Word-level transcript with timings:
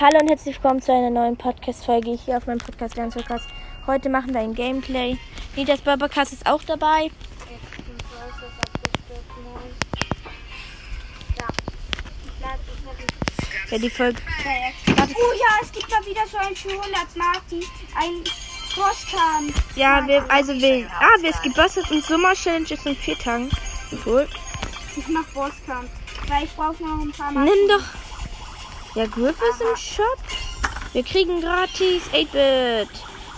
Hallo 0.00 0.18
und 0.18 0.30
herzlich 0.30 0.54
willkommen 0.54 0.80
zu 0.80 0.94
einer 0.94 1.10
neuen 1.10 1.36
Podcast-Folge 1.36 2.12
hier 2.12 2.38
auf 2.38 2.46
meinem 2.46 2.56
Podcast 2.56 2.96
Lernzirkus. 2.96 3.42
Heute 3.86 4.08
machen 4.08 4.32
wir 4.32 4.40
ein 4.40 4.54
Gameplay. 4.54 5.18
Nidas 5.56 5.82
Barbercast 5.82 6.32
ist 6.32 6.46
auch 6.46 6.62
dabei. 6.62 7.10
Ja, 13.70 13.78
die 13.78 13.90
Folge. 13.90 14.22
Oh 14.88 15.32
ja, 15.38 15.58
es 15.60 15.70
gibt 15.70 15.90
mal 15.90 16.06
wieder 16.06 16.26
so 16.26 16.38
ein 16.38 16.56
400 16.56 17.16
Marken, 17.16 17.60
ein 17.94 18.24
Crosskampf. 18.72 19.76
Ja, 19.76 20.06
wir, 20.06 20.24
also 20.30 20.54
wir. 20.54 20.88
Ah, 20.98 21.20
wir, 21.20 21.28
es 21.28 21.42
gibt 21.42 21.58
und 21.90 22.04
Sommer 22.06 22.32
Challenges 22.32 22.86
in 22.86 22.96
vier 22.96 23.18
Tagen. 23.18 23.50
Cool. 24.06 24.26
Ich 24.96 25.08
mach 25.08 25.26
Bosskampf, 25.34 25.90
weil 26.26 26.44
ich 26.44 26.56
brauche 26.56 26.82
noch 26.82 27.02
ein 27.02 27.12
paar 27.12 27.32
Marken. 27.32 27.50
Nimm 27.50 27.68
doch. 27.68 28.09
Ja, 28.94 29.06
Griff 29.06 29.36
ist 29.50 29.60
im 29.60 29.76
Shop. 29.76 30.18
Wir 30.92 31.04
kriegen 31.04 31.40
gratis 31.40 32.02
8-Bit. 32.12 32.88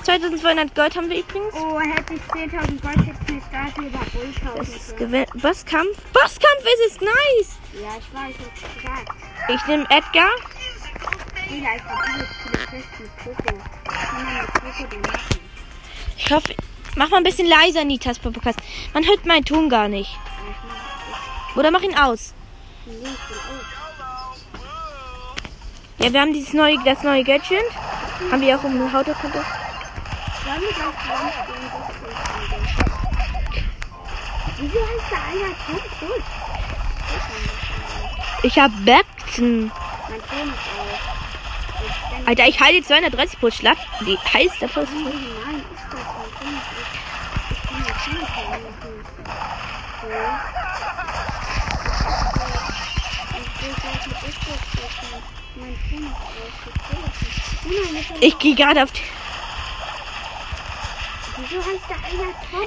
2200 0.04 0.74
Gold 0.74 0.96
haben 0.96 1.08
wir 1.10 1.18
übrigens. 1.20 1.54
Oh, 1.54 1.78
hätte 1.78 2.14
ich 2.14 2.20
10.000 2.22 2.80
Gold, 2.80 3.06
hätte 3.06 3.18
ich 3.26 3.34
mir 3.34 3.40
Starter 3.42 3.82
über 3.82 3.98
Bull 3.98 4.56
Das 4.56 4.68
ist 4.68 4.96
können. 4.96 5.12
gewinn. 5.12 5.26
Bosskampf. 5.34 5.96
Bosskampf 6.12 6.64
ist 6.64 6.92
es 6.94 7.00
nice. 7.00 7.58
Ja, 7.80 7.90
ich 7.98 8.14
weiß, 8.14 8.34
ich 8.34 8.62
hab's 8.64 8.74
gesagt. 8.74 9.08
Ich 9.48 9.66
nehme 9.66 9.84
Edgar. 9.90 10.30
Ich 16.16 16.32
hoffe, 16.32 16.54
mach 16.96 17.10
mal 17.10 17.18
ein 17.18 17.24
bisschen 17.24 17.46
leiser, 17.48 17.84
Nitas 17.84 18.18
Podcast. 18.18 18.58
Man 18.94 19.06
hört 19.06 19.26
meinen 19.26 19.44
Ton 19.44 19.68
gar 19.68 19.88
nicht. 19.88 20.10
Oder 21.56 21.70
mach 21.70 21.82
ihn 21.82 21.96
aus. 21.96 22.34
Ja, 26.02 26.12
wir 26.12 26.20
haben 26.20 26.32
dieses 26.32 26.52
neue, 26.52 26.76
das 26.84 27.04
neue 27.04 27.22
Gadget. 27.22 27.62
Haben 28.30 28.40
wir 28.42 28.58
auch 28.58 28.64
spielen? 28.64 29.32
Das 30.42 30.58
ist 30.58 30.66
echt 30.66 30.82
Wieso? 34.58 34.80
Ich 38.42 38.58
hab 38.58 38.72
denke 38.84 40.52
Alter, 42.26 42.46
ich 42.48 42.60
halte 42.60 42.82
230 42.82 43.38
pro 43.38 43.50
Schlag. 43.52 43.76
Wie 44.00 44.18
heißt 44.18 44.60
der 44.60 44.66
Post? 44.66 44.92
ich, 44.92 45.04
nein, 45.04 45.62
ist 45.72 45.86
das 45.88 46.00
mein 46.18 46.30
Ton 46.38 46.52
ist 46.52 46.66
aus. 46.72 46.90
Ich 47.52 47.62
kann 47.68 47.78
ja 47.86 47.94
keine 47.94 48.26
Ton 48.26 48.58
machen. 48.64 48.90
So. 50.02 50.08
Ich 53.38 53.50
will 53.62 53.74
gleich 53.74 54.02
mit 54.06 54.16
Xbox 54.18 54.60
sprechen. 54.72 55.22
Mein 55.54 55.64
Ton 55.64 55.72
ist 55.72 55.78
aus. 55.78 55.81
Ich 58.20 58.38
gehe 58.38 58.54
gerade 58.54 58.82
auf 58.82 58.92
die. 58.92 59.00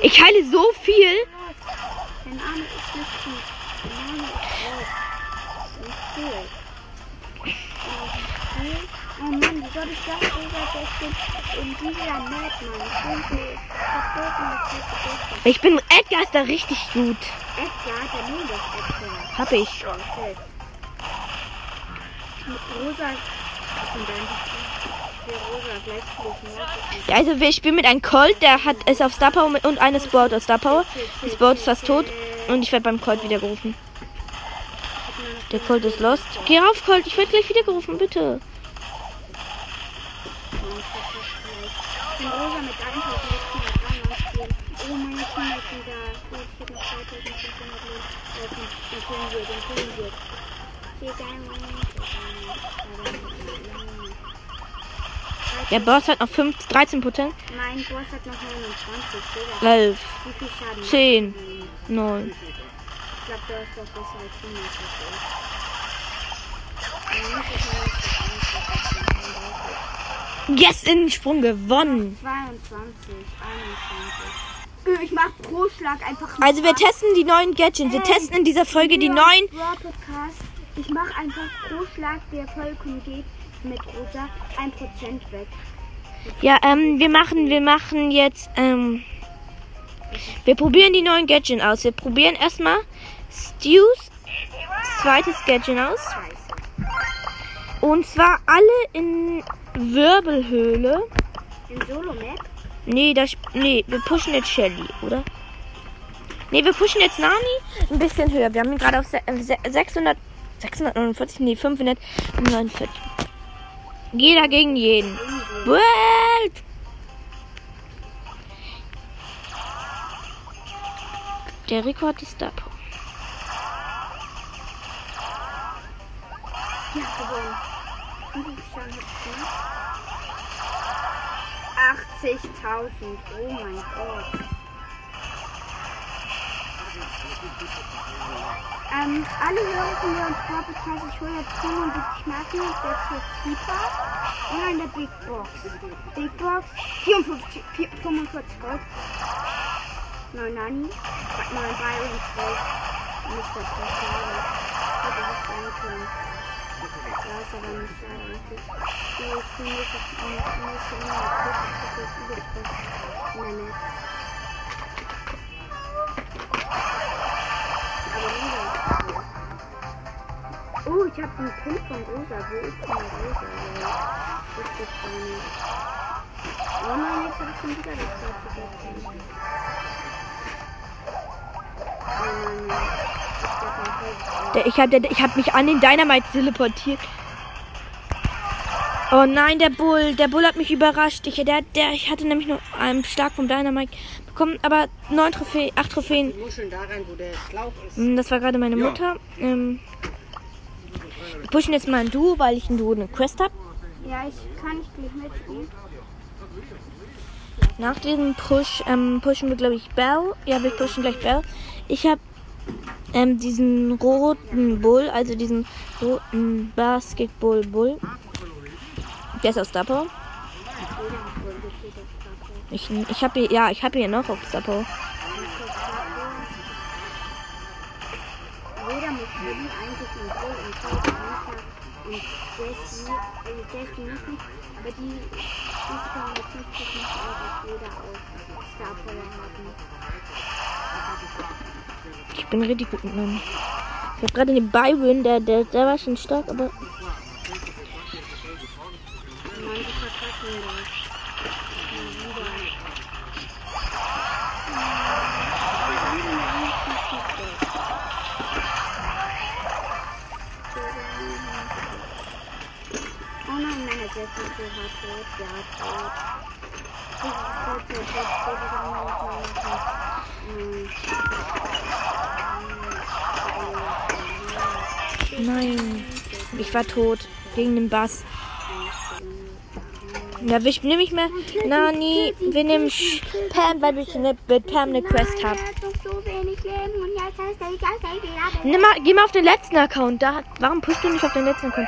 Ich 0.01 0.21
heile 0.21 0.43
so 0.51 0.71
viel. 0.81 1.25
Dein 2.23 2.35
Name 2.35 2.61
ist 2.61 2.95
nicht 2.95 3.23
gut. 3.23 3.43
Dein 3.83 4.17
Name 4.17 4.27
ist. 4.27 4.45
Oh 9.17 9.23
Mann, 9.23 9.41
wie 9.41 9.69
soll 9.73 9.89
ich 9.89 9.99
das 10.05 10.21
übersetzen 10.29 11.11
in 11.61 11.69
dieser 11.77 12.19
Map, 12.19 12.55
Mann? 12.61 13.23
Ich 15.45 15.61
bin. 15.61 15.77
Ich 15.77 15.97
Edgar 15.97 16.21
ist 16.21 16.35
da 16.35 16.41
richtig 16.41 16.77
gut. 16.93 17.17
Edgar, 17.55 18.01
der 18.13 18.21
Name 18.29 18.43
ist 18.43 18.51
Edgar. 18.51 19.37
Hab 19.37 19.51
ich. 19.51 19.85
Okay. 19.87 20.35
Rosa. 22.47 23.09
Ja, 27.07 27.15
also 27.15 27.39
wir 27.39 27.51
spielen 27.51 27.75
mit 27.75 27.85
einem 27.85 28.01
Colt, 28.01 28.39
der 28.41 28.63
hat 28.63 28.77
es 28.85 29.01
auf 29.01 29.13
Star 29.13 29.31
Power 29.31 29.51
und 29.63 29.79
eine 29.79 29.99
Sport 29.99 30.33
aus 30.33 30.43
Star 30.43 30.59
Power. 30.59 30.85
Die 31.23 31.29
Sport 31.31 31.57
ist 31.57 31.65
fast 31.65 31.87
tot 31.87 32.05
und 32.47 32.61
ich 32.61 32.71
werde 32.71 32.83
beim 32.83 33.01
Colt 33.01 33.23
wieder 33.23 33.39
gerufen. 33.39 33.73
Der 35.51 35.59
Colt 35.59 35.85
ist 35.85 35.99
lost. 35.99 36.23
Geh 36.45 36.59
rauf, 36.59 36.85
Colt, 36.85 37.07
ich 37.07 37.17
werde 37.17 37.31
gleich 37.31 37.49
wieder 37.49 37.63
gerufen, 37.63 37.97
bitte. 37.97 38.39
Der 55.71 55.79
Boss 55.79 56.07
hat 56.07 56.19
noch 56.19 56.29
5, 56.29 56.55
13 56.67 57.01
Prozent. 57.01 57.33
Mein 57.57 57.77
Boss 57.77 58.05
hat 58.11 58.25
noch 58.25 58.33
29. 58.33 59.19
Digga. 59.61 59.73
11, 59.73 59.99
Wie 60.25 60.33
viel 60.33 60.47
Schaden? 60.59 60.83
10, 60.83 61.25
macht 61.25 61.39
die? 61.89 61.93
9. 61.93 62.27
Ich 62.27 62.35
glaube, 63.25 63.41
der 63.49 63.61
ist 63.61 63.69
doch 63.75 63.83
besser 63.93 64.17
als 64.19 64.33
100. 70.47 70.59
Yes, 70.59 70.83
in 70.83 70.99
den 70.99 71.09
Sprung 71.09 71.41
gewonnen. 71.41 72.17
22, 72.21 73.15
21. 74.85 75.01
Ich 75.01 75.11
mach 75.11 75.31
pro 75.41 75.67
Schlag 75.75 76.07
einfach 76.07 76.29
Also 76.39 76.63
wir 76.63 76.75
testen 76.75 77.07
die 77.15 77.23
neuen 77.23 77.55
Gadgets. 77.55 77.91
Wir 77.91 78.03
testen 78.03 78.37
in 78.37 78.43
dieser 78.43 78.65
Folge 78.65 78.99
die 78.99 79.09
neuen. 79.09 79.49
Ich 80.77 80.89
mache 80.89 81.15
einfach 81.17 81.43
pro 81.67 81.85
Schlag, 81.95 82.19
der 82.31 82.47
vollkommen 82.49 83.01
geht, 83.05 83.25
mit 83.63 83.79
Rosa 83.87 84.27
1% 84.57 85.31
weg. 85.31 85.47
Ja, 86.41 86.57
ähm, 86.63 86.99
wir 86.99 87.09
machen, 87.09 87.49
wir 87.49 87.61
machen 87.61 88.11
jetzt, 88.11 88.49
ähm, 88.57 89.03
wir 90.43 90.55
probieren 90.55 90.93
die 90.93 91.01
neuen 91.01 91.27
Gadgets 91.27 91.63
aus. 91.63 91.83
Wir 91.83 91.91
probieren 91.91 92.35
erstmal 92.35 92.77
Stews 93.31 94.11
zweites 95.01 95.35
Gadget 95.45 95.77
aus. 95.79 95.99
Und 97.81 98.05
zwar 98.07 98.39
alle 98.45 98.65
in 98.93 99.43
Wirbelhöhle. 99.75 101.03
In 101.69 101.81
Solo-Map? 101.87 102.39
Nee, 102.87 103.13
das, 103.13 103.33
nee, 103.53 103.83
wir 103.87 103.99
pushen 104.01 104.33
jetzt 104.33 104.49
Shelly, 104.49 104.85
oder? 105.01 105.23
Nee, 106.51 106.63
wir 106.63 106.73
pushen 106.73 107.01
jetzt 107.01 107.19
Nani 107.19 107.33
ein 107.91 107.99
bisschen 107.99 108.31
höher. 108.31 108.53
Wir 108.53 108.61
haben 108.61 108.71
ihn 108.71 108.77
gerade 108.77 108.99
auf 108.99 109.05
se- 109.07 109.21
äh, 109.25 109.37
se- 109.41 109.57
600, 109.69 110.17
649, 110.59 111.39
nee, 111.39 111.55
549. 111.55 112.89
Jeder 114.13 114.47
gegen 114.47 114.75
jeden. 114.75 115.17
Welt! 115.65 116.63
Der 121.69 121.83
die 122.21 122.25
Star 122.25 122.51
Power. 122.51 122.71
Ja, 126.93 127.01
gewonnen. 127.17 127.55
Wie 128.33 128.43
viel 128.43 128.63
Schaden 128.71 128.93
hat 128.93 129.01
ich 129.01 129.23
gemacht? 129.23 129.65
80.000. 132.21 132.91
Oh 133.37 133.51
mein 133.51 133.75
Gott. 133.75 134.45
Ähm, 138.95 139.25
alle 139.43 139.59
Hörer 139.59 139.95
von 139.99 140.11
mir 140.13 140.25
und 140.27 140.37
Podcast, 140.47 141.03
ich 141.09 141.19
hole 141.19 141.31
jetzt 141.35 141.51
75 141.59 142.27
Marken 142.27 142.61
6 142.79 142.95
für 143.11 143.19
Keeper 143.43 143.81
und 144.53 144.61
an 144.63 144.77
der 144.79 144.87
Big 144.95 145.11
Box. 145.27 145.49
Big 146.15 146.31
Box, 146.37 146.63
54, 147.03 147.63
4, 147.75 147.89
45 147.89 148.61
Gold. 148.61 148.79
9 150.31 150.53
Nani, 150.53 150.87
9 150.87 150.91
3 150.91 152.07
und 152.07 152.21
12. 152.35 152.85
Mr. 153.35 153.63
Postale. 153.75 154.39
Hätte 155.03 155.23
ich 155.27 155.39
sein 155.43 155.67
können. 155.81 156.07
Ja, 157.25 157.35
ist 157.41 157.51
aber 157.51 157.71
nicht 157.75 157.99
da 157.99 158.07
eigentlich. 158.15 158.63
Die 159.17 159.27
ist 159.35 159.51
die 159.59 159.63
nächste, 159.63 159.99
die 160.07 160.31
nächste 160.31 160.95
Nummer. 161.03 161.27
Das 161.43 161.57
ist 161.59 161.83
übelst 161.91 162.15
in 162.15 162.34
ich 171.15 171.23
hab 171.23 171.39
einen 171.39 171.53
Pin 171.63 171.77
von 171.87 171.97
Rosa. 172.03 172.37
Wo 172.49 172.55
ist 172.67 172.75
denn 172.81 172.91
Rosa? 172.91 173.47
Ja, 173.79 174.43
das 174.57 174.69
ist 174.81 174.95
nicht. 175.05 175.47
Oh 176.83 176.95
nein, 176.97 177.25
jetzt 177.25 177.39
hab 177.39 177.47
ich 177.49 177.57
schon 177.61 177.69
wieder 177.69 177.91
das 177.91 178.11
Wort 178.21 178.39
vergessen. 178.45 179.19
Oh 182.21 182.31
nein, 184.53 184.65
ich. 184.65 184.73
Der, 184.75 184.83
habe 184.83 185.07
ich 185.07 185.21
hab 185.21 185.37
mich 185.37 185.53
an 185.53 185.67
den 185.67 185.79
Dynamite 185.79 186.25
teleportiert. 186.31 186.99
Oh 189.11 189.25
nein, 189.25 189.59
der 189.59 189.69
Bull. 189.69 190.15
Der 190.15 190.27
Bull 190.27 190.45
hat 190.45 190.55
mich 190.57 190.71
überrascht. 190.71 191.25
Ich, 191.27 191.35
der, 191.35 191.61
der, 191.75 191.91
ich 191.93 192.09
hatte 192.11 192.27
nämlich 192.27 192.47
nur 192.47 192.59
einen 192.79 193.05
Schlag 193.05 193.31
vom 193.33 193.47
Dynamite 193.47 193.93
bekommen, 194.25 194.59
aber 194.63 194.87
neun 195.09 195.31
Trophäen, 195.31 195.71
acht 195.75 195.91
Trophäen. 195.91 196.37
Muscheln 196.39 196.69
da 196.69 196.79
rein, 196.79 197.05
wo 197.07 197.15
der 197.15 197.31
Schlauch 197.49 197.71
ist. 197.87 197.95
Hm, 197.95 198.17
Das 198.17 198.31
war 198.31 198.39
gerade 198.39 198.57
meine 198.57 198.75
Mutter. 198.75 199.15
Ähm, 199.39 199.79
pushen 201.55 201.71
jetzt 201.71 201.87
mal 201.87 202.01
ein 202.01 202.11
Duo, 202.11 202.37
weil 202.37 202.57
ich 202.57 202.69
ein 202.69 202.77
Duo 202.77 202.91
eine 202.91 203.07
Quest 203.07 203.39
habe. 203.39 203.53
Ja, 204.09 204.25
ich 204.27 204.61
kann 204.61 204.77
nicht 204.77 204.89
gleich 204.93 205.13
mitspielen. 205.13 205.69
Nach 207.77 207.97
diesem 207.97 208.35
Push 208.35 208.83
ähm, 208.87 209.21
pushen 209.23 209.47
wir, 209.47 209.55
glaube 209.55 209.75
ich, 209.75 209.87
Bell. 209.91 210.33
Ja, 210.45 210.61
wir 210.61 210.71
pushen 210.71 211.03
gleich 211.03 211.17
Bell. 211.21 211.43
Ich 211.87 212.05
habe 212.05 212.19
ähm, 213.13 213.39
diesen 213.39 213.93
roten 213.93 214.81
Bull, 214.81 215.09
also 215.09 215.33
diesen 215.33 215.65
roten 216.01 216.73
Basketball-Bull. 216.75 217.99
Der 219.41 219.49
ist 219.49 219.57
aus 219.57 219.69
Star 219.69 219.85
Power. 219.85 220.07
Ich, 222.69 222.89
ich 223.09 223.23
habe 223.23 223.39
hier, 223.39 223.49
ja, 223.49 223.71
ich 223.71 223.81
habe 223.81 223.97
hier 223.97 224.09
noch 224.09 224.27
auf 224.27 224.45
Star 224.49 224.59
Power. 224.61 224.85
Jeder 228.87 229.11
muss 229.11 229.27
jeden 229.41 229.69
eigentlich 229.81 230.13
in 230.21 230.27
Bull 230.29 230.55
und 230.63 230.75
Toad 230.81 231.01
und 231.07 231.15
also 231.15 231.57
nicht, 232.07 232.27
nicht, 233.97 234.19
aber 234.77 234.91
die 234.91 235.13
von 236.13 236.33
der 236.35 236.43
50 236.43 236.77
nicht 236.93 237.09
dass 237.15 237.55
jeder 237.65 237.91
auf 237.97 238.19
Star 238.75 238.93
Power 239.03 239.25
haben. 239.33 239.65
Ich 242.37 242.45
bin 242.45 242.61
richtig 242.61 242.91
gut 242.91 243.03
mit 243.03 243.15
meinem. 243.15 243.41
Ich 244.17 244.23
habe 244.23 244.33
gerade 244.33 244.53
den 244.53 244.69
Byron, 244.69 245.23
der, 245.23 245.39
der, 245.39 245.63
der 245.63 245.85
war 245.87 245.97
schon 245.97 246.15
stark, 246.15 246.47
aber 246.47 246.69
Manche 249.65 249.91
verpassen 249.91 250.61
das. 250.61 250.84
Nein. 275.45 276.05
Ich 276.57 276.73
war 276.73 276.85
tot. 276.85 277.19
Gegen 277.55 277.75
den 277.75 277.89
Bass. 277.89 278.23
Ja, 280.41 280.63
wir 280.63 280.73
nehmen 280.83 280.97
nicht 280.97 281.13
mehr 281.13 281.29
Nani. 281.65 282.33
Wir 282.39 282.63
nehmen 282.63 282.91
Pam, 283.49 283.81
weil 283.81 283.97
ich 283.97 284.13
ne, 284.15 284.37
mit 284.47 284.67
Pam 284.67 284.89
eine 284.89 285.01
Quest 285.01 285.43
habe. 285.43 285.59
Nimm 288.63 288.81
mal, 288.81 289.01
geh 289.03 289.13
mal 289.13 289.23
auf 289.23 289.31
den 289.31 289.45
letzten 289.45 289.77
Account. 289.77 290.21
Da, 290.21 290.43
warum 290.59 290.81
pusht 290.81 291.03
du 291.03 291.09
nicht 291.09 291.23
auf 291.23 291.33
den 291.33 291.45
letzten 291.45 291.67
Account? 291.67 291.87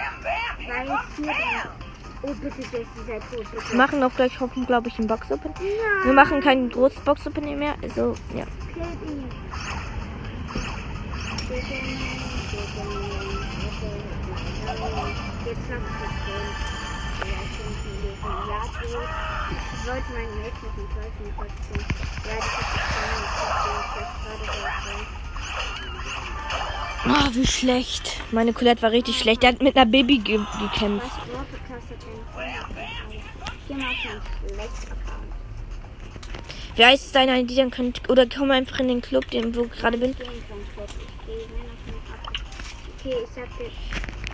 Weil 0.68 0.86
ich 0.86 1.26
hier 1.26 1.26
dran. 1.26 1.87
Oh, 2.24 2.34
bitte, 2.42 2.62
tot. 2.62 3.69
Wir 3.69 3.78
machen 3.78 4.04
auch 4.04 4.14
gleich, 4.16 4.40
hoffen, 4.40 4.66
glaube 4.66 4.88
ich, 4.88 4.98
ein 5.00 5.08
Box-Open. 5.08 5.54
Wir 5.60 6.06
Nein, 6.06 6.16
machen 6.16 6.42
kein 6.42 6.69
großes 6.69 7.00
Box-Open 7.02 7.58
mehr. 7.58 7.75
Also, 7.81 8.16
ja. 8.36 8.46
wir 11.46 11.62
Oh, 27.10 27.30
wie 27.31 27.48
schlecht. 27.48 28.22
Meine 28.31 28.54
Colette 28.54 28.81
war 28.81 28.92
richtig 28.92 29.18
schlecht. 29.18 29.44
Der 29.44 29.52
hat 29.52 29.62
mit 29.62 29.75
einer 29.78 29.86
Baby 29.86 30.18
ge 30.18 30.40
gekämpft. 30.60 31.12
Account. 34.92 35.34
Wie 36.75 36.86
heißt 36.86 37.16
deine 37.16 37.39
ID? 37.39 37.57
Dann 37.57 37.72
könnt, 37.72 38.07
oder 38.10 38.28
komm 38.28 38.51
einfach 38.51 38.80
in 38.80 38.88
den 38.88 39.01
Club, 39.01 39.30
den 39.31 39.56
wo 39.56 39.63
ich 39.63 39.72
gerade 39.72 39.98
bin. 39.98 40.12
Ich. 40.12 40.18
Okay, 43.00 43.16
ich. 43.24 43.74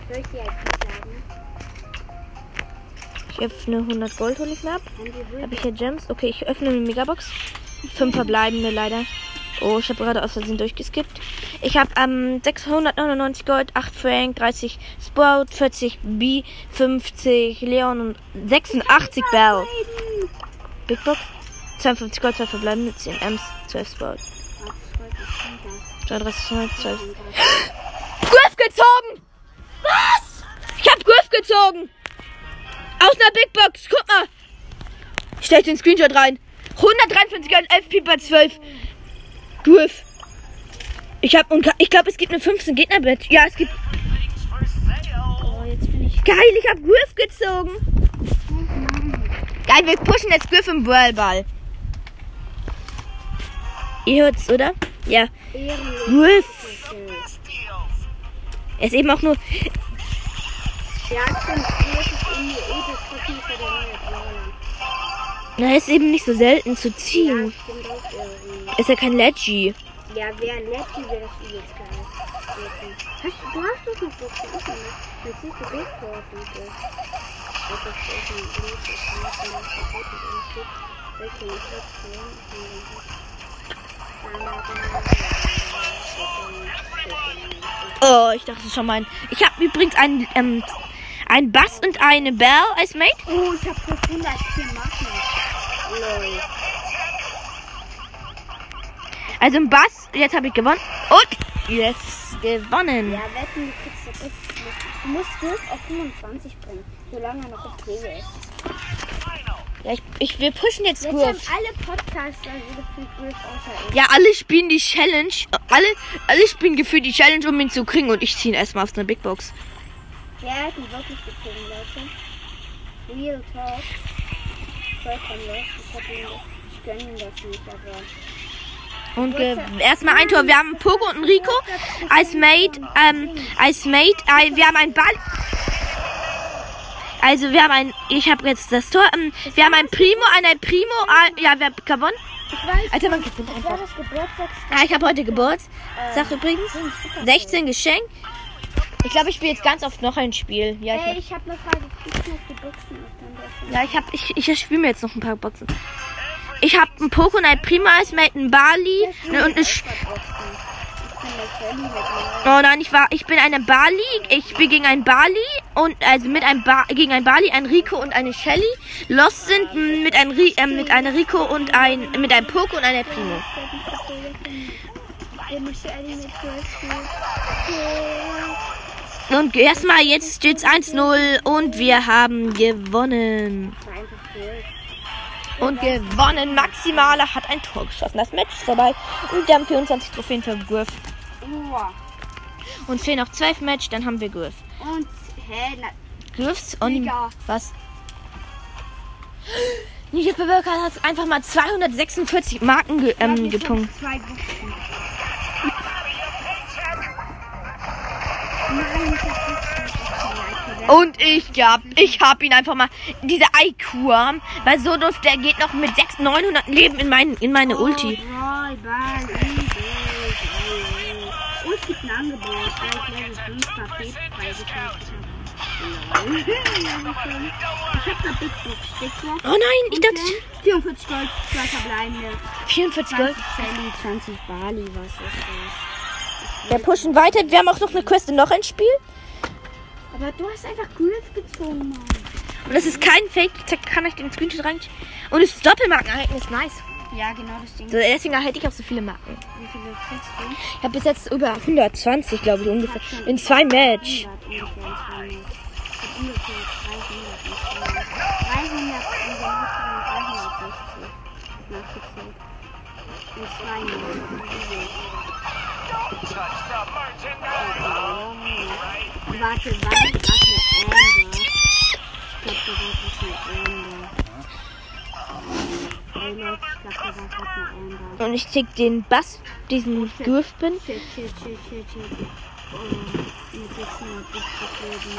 Soll 0.08 0.22
sagen? 0.32 1.22
Öffne 3.40 3.78
100 3.78 4.16
Gold, 4.16 4.38
hole 4.38 4.52
ich 4.52 4.62
mir 4.62 4.72
ab. 4.72 4.82
Habe 5.40 5.54
ich 5.54 5.60
hier 5.62 5.72
Gems? 5.72 6.08
Okay, 6.08 6.28
ich 6.28 6.46
öffne 6.46 6.68
eine 6.68 6.80
Megabox. 6.80 7.30
Fünf 7.94 8.14
verbleibende 8.14 8.70
leider. 8.70 9.04
Oh, 9.64 9.78
ich 9.78 9.88
habe 9.88 10.04
gerade 10.04 10.22
aus 10.22 10.34
Versehen 10.34 10.58
durchgeskippt. 10.58 11.20
Ich 11.62 11.78
habe 11.78 11.88
ähm, 11.96 12.42
699 12.44 13.46
Gold, 13.46 13.70
8 13.72 13.94
Frank, 13.94 14.36
30 14.36 14.78
Sprout, 15.04 15.46
40 15.50 16.00
B, 16.02 16.42
50 16.70 17.62
Leon 17.62 18.00
und 18.00 18.18
86 18.46 19.24
Bell. 19.32 19.64
Big 20.86 21.02
Box. 21.02 21.18
52 21.78 22.20
Gold, 22.20 22.36
2 22.36 22.46
verbleibende, 22.46 22.94
10 22.94 23.16
Ms, 23.22 23.40
12 23.68 23.88
Sprout. 23.88 24.16
32 26.08 26.48
Gold, 26.50 26.70
12. 26.82 27.00
Griff 28.20 28.56
gezogen! 28.56 29.22
Was? 29.82 30.44
Ich 30.78 30.90
hab 30.90 31.02
Griff 31.02 31.30
gezogen! 31.30 31.88
Aus 33.00 33.14
einer 33.14 33.30
Big 33.32 33.50
Box, 33.54 33.88
guck 33.88 34.06
mal! 34.08 34.24
Ich 35.40 35.46
stell 35.46 35.62
den 35.62 35.78
Screenshot 35.78 36.14
rein. 36.14 36.38
153 36.76 37.50
Gold, 37.50 37.66
11 37.70 37.88
Pieper, 37.88 38.18
12. 38.18 38.60
Griff. 39.64 40.02
Ich 41.20 41.34
hab, 41.34 41.50
und 41.50 41.68
ich 41.78 41.90
glaube, 41.90 42.10
es 42.10 42.16
gibt 42.16 42.32
nur 42.32 42.40
15 42.40 42.74
Gegnerbett. 42.74 43.26
Ja, 43.30 43.44
es 43.46 43.56
gibt. 43.56 43.72
Geil, 46.24 46.36
ich 46.58 46.68
hab 46.70 46.78
Griff 46.82 47.14
gezogen. 47.14 47.70
Geil, 49.66 49.86
wir 49.86 49.96
pushen 49.96 50.30
jetzt 50.30 50.50
Griff 50.50 50.68
im 50.68 50.84
Ball. 50.84 51.44
Ihr 54.06 54.24
hört's, 54.24 54.48
oder? 54.50 54.72
Ja. 55.06 55.26
Griff. 56.06 56.44
Er 58.78 58.86
ist 58.86 58.92
eben 58.94 59.10
auch 59.10 59.22
nur. 59.22 59.36
Ja. 61.10 61.20
Na, 65.56 65.76
ist 65.76 65.88
eben 65.88 66.10
nicht 66.10 66.24
so 66.24 66.34
selten 66.34 66.76
zu 66.76 66.88
Ja, 66.88 66.96
ziehen. 66.96 67.52
irgendwie. 67.68 68.43
Ist 68.76 68.88
ja 68.88 68.96
kein 68.96 69.12
Leggy. 69.12 69.74
Ja, 70.14 70.26
wer 70.38 70.54
Letty 70.54 71.08
wäre 71.08 71.20
das 71.20 71.48
übelst 71.48 71.76
geil. 71.76 71.88
Hast, 73.22 73.36
du 73.54 73.62
hast 73.62 73.86
doch 73.86 74.00
noch 74.02 74.10
ich 74.10 74.52
noch 74.52 74.66
nicht. 74.68 75.04
Dann 75.24 75.34
ziehst 75.40 75.56
du 75.60 75.64
so. 75.64 76.10
Das 77.70 77.80
ein 77.80 78.04
welche 81.18 81.44
nicht 81.44 81.60
Oh, 88.00 88.30
ich 88.34 88.44
dachte 88.44 88.68
schon 88.68 88.86
mal. 88.86 89.06
Ich 89.30 89.44
habe 89.44 89.64
übrigens 89.64 89.94
einen, 89.94 90.26
ähm, 90.34 90.62
einen 91.28 91.52
Bass 91.52 91.80
und 91.84 92.00
eine 92.00 92.32
Bell 92.32 92.48
als 92.76 92.94
Mate. 92.94 93.12
Oh, 93.26 93.52
ich 93.54 93.68
hab 93.68 93.78
504 93.78 94.64
Marken. 94.74 95.06
Lol. 96.00 96.40
Also 99.44 99.58
ein 99.58 99.68
Bass. 99.68 100.08
Jetzt 100.14 100.34
habe 100.34 100.46
ich 100.46 100.54
gewonnen. 100.54 100.80
Und 101.10 101.68
yes, 101.68 101.96
gewonnen. 102.40 103.12
Ja, 103.12 103.18
wetten, 103.34 103.66
du 103.66 103.72
kriegst 103.82 104.22
das. 104.22 104.30
Du 105.02 105.08
musst 105.10 105.28
Griff 105.38 105.60
auf 105.70 105.78
25 105.86 106.56
bringen, 106.60 106.84
solange 107.12 107.42
er 107.42 107.48
noch 107.50 107.74
okay 107.74 108.20
ist. 108.20 108.26
Ja, 109.84 109.92
ich, 109.92 110.02
ich, 110.18 110.38
wir 110.38 110.50
pushen 110.50 110.86
jetzt 110.86 111.04
Jetzt 111.04 111.12
haben 111.12 111.18
Griff. 111.18 111.50
alle 111.50 111.74
Podcaster 111.84 112.50
gefühlt 112.74 113.08
Griff 113.18 113.34
außer 113.34 113.90
ich. 113.90 113.94
Ja, 113.94 114.06
alle 114.08 114.32
spielen 114.32 114.70
die 114.70 114.78
Challenge. 114.78 115.34
Alle, 115.68 115.88
alle 116.26 116.48
spielen 116.48 116.76
gefühlt 116.76 117.04
die 117.04 117.12
Challenge, 117.12 117.46
um 117.46 117.60
ihn 117.60 117.68
zu 117.68 117.84
kriegen. 117.84 118.08
Und 118.08 118.22
ich 118.22 118.34
ziehe 118.34 118.54
ihn 118.54 118.58
erstmal 118.58 118.84
auf 118.84 118.94
eine 118.96 119.04
Big 119.04 119.22
Box. 119.22 119.52
Wer 120.40 120.54
hat 120.54 120.78
ihn 120.78 120.90
wirklich 120.90 121.18
gezogen, 121.18 121.66
Leute? 121.68 123.20
Real 123.20 123.44
Talk. 123.52 123.82
Vollkommen 125.02 125.46
los. 125.48 125.66
Ich 125.76 125.94
hab 125.94 126.08
ihn, 126.08 126.26
ich 126.72 126.82
gönn 126.82 127.00
ihm 127.00 127.18
das 127.18 127.44
nicht, 127.44 127.60
aber. 127.68 128.00
Und 129.16 129.34
äh, 129.34 129.56
erstmal 129.78 130.16
ein 130.16 130.28
Tor. 130.28 130.46
Wir 130.46 130.56
haben 130.56 130.76
Poco 130.78 131.08
und 131.10 131.24
Rico 131.24 131.52
als 132.10 132.34
Mate. 132.34 132.80
Ähm, 133.08 133.30
als 133.58 133.84
Mate. 133.84 134.16
Äh, 134.26 134.54
wir 134.54 134.66
haben 134.66 134.76
einen 134.76 134.92
Ball. 134.92 135.12
Also 137.22 137.50
wir 137.52 137.62
haben 137.62 137.70
ein, 137.70 137.94
ich 138.10 138.28
habe 138.28 138.46
jetzt 138.48 138.70
das 138.72 138.90
Tor. 138.90 139.04
Ähm, 139.14 139.32
wir 139.54 139.64
haben 139.64 139.74
ein 139.74 139.88
Primo, 139.88 140.22
ein 140.36 140.58
Primo. 140.58 140.82
Äh, 140.82 141.42
ja, 141.42 141.58
wir 141.58 141.66
haben 141.66 141.76
gewonnen. 141.84 142.12
Ich 142.52 142.68
weiß, 142.68 142.92
Alter, 142.92 143.10
man 143.10 143.22
gewinnt 143.22 143.50
einfach. 143.54 143.78
Ja, 144.70 144.84
ich 144.84 144.92
habe 144.92 145.06
heute 145.06 145.24
Geburtstag 145.24 146.30
übrigens. 146.30 146.76
16 147.24 147.66
Geschenk. 147.66 148.02
Ich 149.04 149.10
glaube, 149.10 149.30
ich 149.30 149.36
spiele 149.36 149.52
jetzt 149.52 149.62
ganz 149.62 149.82
oft 149.82 150.02
noch 150.02 150.16
ein 150.16 150.32
Spiel. 150.32 150.76
Ja, 150.80 150.94
Ey, 150.94 151.12
ich, 151.12 151.18
ich 151.18 151.32
hab 151.32 151.42
eine 151.46 151.58
Frage. 151.58 151.80
Noch 151.80 152.38
die 152.48 152.54
Boxen 152.54 153.04
ja, 153.72 153.84
ich 153.84 153.96
habe, 153.96 154.06
ich, 154.12 154.36
ich 154.36 154.58
spiele 154.58 154.80
mir 154.80 154.88
jetzt 154.88 155.02
noch 155.02 155.14
ein 155.14 155.20
paar 155.20 155.36
Boxen. 155.36 155.66
Ich 156.64 156.80
habe 156.80 156.90
einen 156.98 157.44
ein 157.44 157.60
Primo 157.60 157.84
als 157.98 158.12
Mate, 158.12 158.34
einen 158.36 158.50
Bali 158.50 159.08
und 159.28 159.36
eine 159.36 159.64
Sch. 159.66 159.84
Oh 162.46 162.60
nein, 162.62 162.80
ich 162.80 162.90
war, 162.90 163.06
ich 163.10 163.26
bin 163.26 163.38
eine 163.38 163.60
Bali. 163.60 164.00
Ich 164.30 164.54
bin 164.54 164.70
gegen 164.70 164.86
ein 164.86 165.04
Bali 165.04 165.46
und 165.74 165.94
also 166.06 166.26
mit 166.26 166.42
einem 166.42 166.64
ba 166.64 166.84
gegen 166.88 167.12
ein 167.12 167.22
Bali, 167.22 167.50
ein 167.50 167.66
Rico 167.66 168.00
und 168.00 168.14
eine 168.14 168.32
Shelly. 168.32 168.64
Lost 169.08 169.46
sind 169.46 169.74
mit 169.74 170.14
ein 170.14 170.30
Ri 170.30 170.54
äh, 170.56 170.66
mit 170.66 170.90
einer 170.90 171.12
Rico 171.12 171.44
und 171.44 171.74
ein 171.74 172.10
mit 172.12 172.32
einem 172.32 172.46
Poco 172.46 172.78
und 172.78 172.84
einer 172.84 173.04
Primo. 173.04 173.42
Und 179.28 179.54
erstmal 179.54 180.00
jetzt 180.00 180.36
steht's 180.36 180.64
1-0 180.64 181.42
und 181.44 181.76
wir 181.76 182.06
haben 182.06 182.54
gewonnen. 182.54 183.76
Und 185.60 185.80
gewonnen. 185.80 186.54
Maximale 186.54 187.34
hat 187.34 187.48
ein 187.48 187.62
Tor 187.62 187.86
geschossen. 187.86 188.18
Das 188.18 188.32
Match 188.32 188.52
ist 188.52 188.64
vorbei. 188.64 188.94
Und 189.32 189.46
wir 189.46 189.54
haben 189.54 189.66
24 189.66 190.10
Trophäen 190.10 190.42
für 190.42 190.56
Griff. 190.56 190.88
Uah. 191.42 191.92
Und 192.86 193.00
fehlen 193.00 193.18
noch 193.18 193.30
12 193.30 193.60
Match, 193.60 193.88
dann 193.88 194.04
haben 194.04 194.20
wir 194.20 194.28
Griff. 194.28 194.54
Und, 194.80 195.06
hä, 195.48 195.78
na, 195.80 195.88
Griffs 196.36 196.76
und 196.80 197.10
was? 197.46 197.72
Ninja 200.12 200.32
Bewirker 200.32 200.70
hat 200.82 200.92
einfach 201.02 201.26
mal 201.26 201.42
246 201.42 202.60
Marken 202.62 203.04
ge 203.04 203.14
ähm, 203.18 203.50
gepunkt. 203.50 203.90
Nein, 204.00 204.20
ich 208.72 209.20
hab 209.22 209.48
nicht 209.48 209.53
Und 210.88 211.20
ich 211.20 211.44
hab, 211.62 211.80
ich 211.96 212.20
hab 212.20 212.42
ihn 212.42 212.52
einfach 212.52 212.74
mal, 212.74 212.88
diese 213.22 213.44
IQ-Arm, 213.62 214.42
weil 214.64 214.78
so 214.78 214.96
doof, 214.96 215.20
der 215.20 215.36
geht 215.38 215.58
noch 215.58 215.72
mit 215.72 215.94
600, 215.94 216.20
900 216.20 216.68
Leben 216.68 216.98
in, 216.98 217.08
mein, 217.08 217.34
in 217.34 217.52
meine 217.52 217.76
Ulti. 217.76 218.20
Oh, 218.20 218.66
ey. 218.66 218.74
Oh, 221.66 221.72
es 221.74 221.86
gibt 221.86 222.04
ein 222.04 222.10
Angebot, 222.10 222.48
weil 222.48 222.90
ich 222.98 223.08
Level 223.14 223.34
5 223.46 223.66
Paket 223.74 224.14
freigekauft 224.36 225.12
habe. 225.12 225.34
Ich 226.36 228.12
hab 228.12 228.22
da 228.22 228.30
Big 228.38 228.52
Box, 228.64 228.78
Big 229.00 229.10
Box. 229.22 229.44
Oh 229.44 229.48
nein, 229.48 229.90
ich 229.90 230.00
dachte, 230.00 230.20
44 230.62 231.08
Gold, 231.08 231.28
zwei 231.52 231.66
verbleibende. 231.66 232.28
44 232.66 233.16
Gold. 233.16 233.34
20 233.34 233.44
Shelly, 233.56 233.92
20 234.02 234.38
Bali, 234.46 234.84
was 234.94 235.06
ist 235.06 235.14
das? 235.20 236.70
Wir 236.70 236.78
pushen 236.78 237.14
weiter, 237.14 237.40
wir 237.46 237.58
haben 237.58 237.68
auch 237.68 237.80
noch 237.80 237.90
eine 237.90 238.02
Quest 238.02 238.28
und 238.28 238.36
noch 238.36 238.50
ein 238.50 238.62
Spiel. 238.62 238.86
Aber 240.14 240.30
du 240.32 240.48
hast 240.48 240.64
einfach 240.64 240.88
Griff 240.96 241.34
gezogen, 241.34 241.90
Mann. 241.90 242.04
Und 242.66 242.74
das 242.74 242.86
ist 242.86 243.00
kein 243.00 243.28
Fake, 243.30 243.50
ich 243.66 243.82
kann 243.82 244.06
euch 244.06 244.14
den 244.14 244.30
Screenshot 244.32 244.64
rein. 244.64 244.80
Und 245.30 245.42
es 245.42 245.54
ist 245.54 245.66
Doppelmarkenerhalten, 245.66 246.36
ist 246.36 246.50
nice. 246.50 246.72
Ja, 247.16 247.32
genau 247.32 247.58
das 247.60 247.74
Ding. 247.76 247.88
So, 247.88 247.96
deswegen 247.96 248.34
erhalte 248.34 248.58
ich 248.58 248.66
auch 248.66 248.72
so 248.72 248.82
viele 248.82 249.02
Marken. 249.02 249.36
Wie 249.60 249.66
viele 249.66 249.84
kriegst 250.08 250.30
du? 250.38 250.44
Ich 250.78 250.82
habe 250.82 250.92
bis 250.92 251.04
jetzt 251.04 251.32
über 251.32 251.52
120, 251.52 252.42
glaube 252.42 252.62
ich, 252.62 252.68
ungefähr. 252.68 253.00
In 253.26 253.38
zwei 253.38 253.64
Match. 253.64 254.26
100 254.48 254.64
ungefähr 256.20 256.54
in 256.54 256.64
zwei 256.82 257.04
Match. 257.24 257.44
Ich 257.44 257.52
hab 257.52 257.80
ungefähr 257.80 258.16
300 258.54 258.74
in 258.74 258.74
zwei 258.74 258.74
Match. 258.74 258.74
300 258.74 259.02
in 259.24 259.38
der 259.40 259.52
Mitte 259.60 259.82
und 259.84 260.02
360 260.04 260.64
nachgezählt. 261.70 262.34
In 263.36 263.46
zwei 263.58 263.80
Match. 263.84 264.84
Warte, 269.44 269.76
warte, 269.82 269.84
warte, 269.84 270.52
Amber. 270.80 270.96
Ich 272.46 272.64
glaube, 272.64 272.80
da 272.80 272.80
war 272.80 272.96
gerade 272.96 273.60
eine 276.24 276.46
Amber. 276.46 276.58
Ich 276.88 276.96
glaube, 276.96 277.12
da 277.12 277.12
war 277.14 277.28
gerade 277.28 277.50
eine 277.60 277.98
Amber. 277.98 278.24
Und 278.24 278.32
ich 278.32 278.48
zick 278.48 278.74
den 278.76 279.04
Bass, 279.06 279.40
diesen 279.68 280.10
Griffpin. 280.16 280.80
Chill, 280.86 280.98
chill, 281.14 281.30
chill, 281.42 281.58
chill, 281.68 281.84
chill. 281.92 282.26
Oh, 282.72 282.78
mit 283.52 283.68
670 283.74 284.40
Leben 284.80 285.12